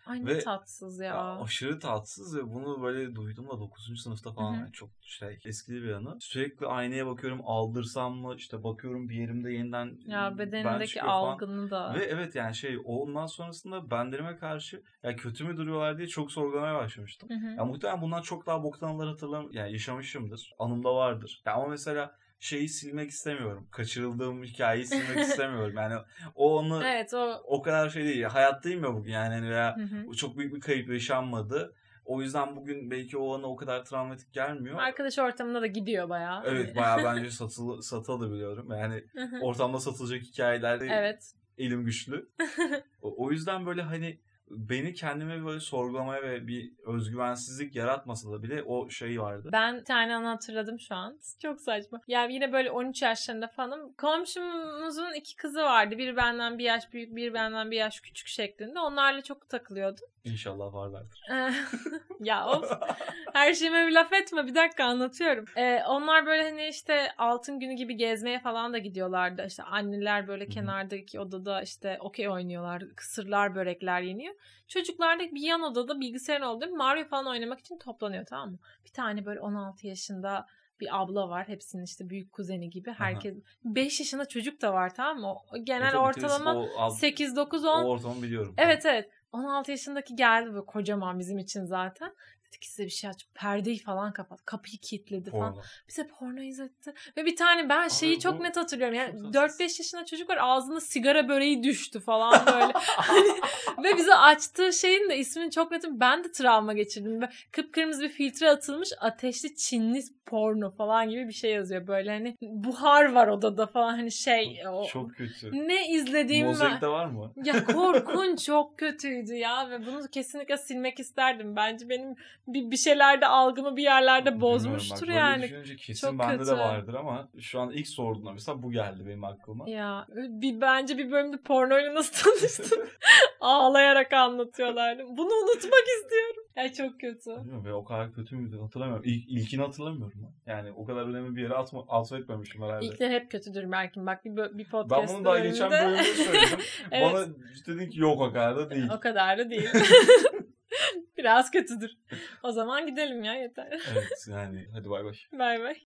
[0.09, 1.05] Ay ne Ve- tatsız ya.
[1.05, 3.97] Ya aşırı tatsız ve bunu böyle duydum da 9.
[3.97, 6.17] sınıfta falan yani çok şey eskili bir anı.
[6.21, 11.33] Sürekli aynaya bakıyorum aldırsam mı işte bakıyorum bir yerimde yeniden Ya bedenindeki çıkıyor falan.
[11.33, 11.93] algını da.
[11.93, 16.75] Ve evet yani şey ondan sonrasında benlerime karşı ya kötü mü duruyorlar diye çok sorgulamaya
[16.75, 17.29] başlamıştım.
[17.29, 17.55] Hı hı.
[17.57, 20.53] Ya muhtemelen bundan çok daha boktan anılar hatırlam yani yaşamışımdır.
[20.59, 21.41] Anımda vardır.
[21.45, 23.67] Ya ama mesela şeyi silmek istemiyorum.
[23.71, 25.75] Kaçırıldığım hikayeyi silmek istemiyorum.
[25.77, 25.95] Yani
[26.35, 27.41] o onu Evet o.
[27.43, 28.23] o kadar şey değil.
[28.23, 30.13] Hayattayım ya bugün yani hani veya Hı hı.
[30.15, 31.75] çok büyük bir kayıp yaşanmadı.
[32.05, 34.79] O yüzden bugün belki o ana o kadar travmatik gelmiyor.
[34.79, 36.43] Arkadaş ortamında da gidiyor bayağı.
[36.45, 38.71] Evet Hani- bayağı bence satılı, satılabiliyorum.
[38.71, 39.03] Yani
[39.41, 41.33] ortamda satılacak hikayelerde evet.
[41.57, 42.29] elim güçlü.
[43.01, 48.63] O, o yüzden böyle hani beni kendime böyle sorgulamaya ve bir özgüvensizlik yaratmasa da bile
[48.63, 49.49] o şey vardı.
[49.51, 51.19] Ben bir tane anı hatırladım şu an.
[51.41, 52.01] Çok saçma.
[52.07, 53.93] Yani yine böyle 13 yaşlarında falanım.
[53.93, 55.97] Komşumuzun iki kızı vardı.
[55.97, 58.79] Biri benden bir yaş büyük, biri benden bir yaş küçük şeklinde.
[58.79, 60.07] Onlarla çok takılıyordum.
[60.23, 61.19] İnşallah varlardır.
[62.19, 62.71] Ya of.
[63.33, 64.47] Her şeyime bir laf etme.
[64.47, 65.45] Bir dakika anlatıyorum.
[65.55, 69.45] Ee, onlar böyle hani işte altın günü gibi gezmeye falan da gidiyorlardı.
[69.47, 70.53] İşte anneler böyle Hı hı.
[70.53, 72.83] kenardaki odada işte okey oynuyorlar.
[72.95, 74.35] Kısırlar, börekler yeniyor.
[74.67, 78.59] Çocuklar da bir yan odada bilgisayarın olduğu Mario falan oynamak için toplanıyor tamam mı?
[78.85, 80.45] Bir tane böyle 16 yaşında
[80.79, 81.47] bir abla var.
[81.47, 82.91] Hepsinin işte büyük kuzeni gibi.
[82.91, 85.33] Herkes 5 yaşında çocuk da var tamam mı?
[85.33, 88.53] O genel Evet, ortalama o, az- 8 9 o 10 ortamı biliyorum.
[88.57, 89.09] Evet evet.
[89.31, 92.13] 16 yaşındaki geldi böyle kocaman bizim için zaten.
[92.47, 93.27] Dedi ki size bir şey aç.
[93.33, 94.45] Perdeyi falan kapat.
[94.45, 95.53] Kapıyı kilitledi falan.
[95.53, 95.63] Porno.
[95.87, 96.93] Bize porno izletti.
[97.17, 98.95] Ve bir tane ben şeyi Abi çok net hatırlıyorum.
[98.95, 99.59] Yani tatsız.
[99.59, 102.73] 4-5 yaşında çocuk var ağzında sigara böreği düştü falan böyle.
[102.75, 103.27] Hani,
[103.83, 105.99] ve bize açtığı şeyin de ismini çok netim.
[105.99, 107.21] Ben de travma geçirdim.
[107.21, 111.87] Ve kıpkırmızı bir filtre atılmış ateşli Çinli porno falan gibi bir şey yazıyor.
[111.87, 114.61] Böyle hani buhar var odada falan hani şey.
[114.71, 115.51] O, Çok kötü.
[115.67, 117.33] ne izlediğimi ben- Mozaik de var mı?
[117.43, 118.77] ya korkunç çok
[119.19, 121.55] kötüydü ya ve bunu kesinlikle silmek isterdim.
[121.55, 122.15] Bence benim
[122.47, 125.43] bir, bir şeylerde algımı bir yerlerde bozmuştur bak, böyle yani.
[125.43, 126.51] düşününce kesin Çok bende kötü.
[126.51, 129.69] de vardır ama şu an ilk sorduğunda mesela bu geldi benim aklıma.
[129.69, 132.79] Ya bir bence bir bölümde pornoyla nasıl tanıştım
[133.41, 135.03] ağlayarak anlatıyorlardı.
[135.09, 136.43] Bunu unutmak istiyorum.
[136.55, 137.29] Ya çok kötü.
[137.29, 139.03] Bilmiyorum ve o kadar kötü müydü hatırlamıyorum.
[139.05, 140.21] İlk, ilkini hatırlamıyorum.
[140.45, 140.53] ben.
[140.53, 142.85] Yani o kadar önemli bir yere atma, atfetmemişim herhalde.
[142.85, 144.05] İlkler hep kötüdür belki.
[144.05, 146.59] Bak bir, bir ben podcast bunu daha geçen bölümde söyledim.
[146.91, 147.13] Evet.
[147.13, 147.25] Bana
[147.67, 148.89] dedin ki yok o kadar da değil.
[148.97, 149.69] o kadar da değil.
[151.17, 151.97] Biraz kötüdür.
[152.43, 153.81] O zaman gidelim ya yeter.
[153.91, 155.13] evet yani hadi bay bay.
[155.39, 155.75] Bay bay.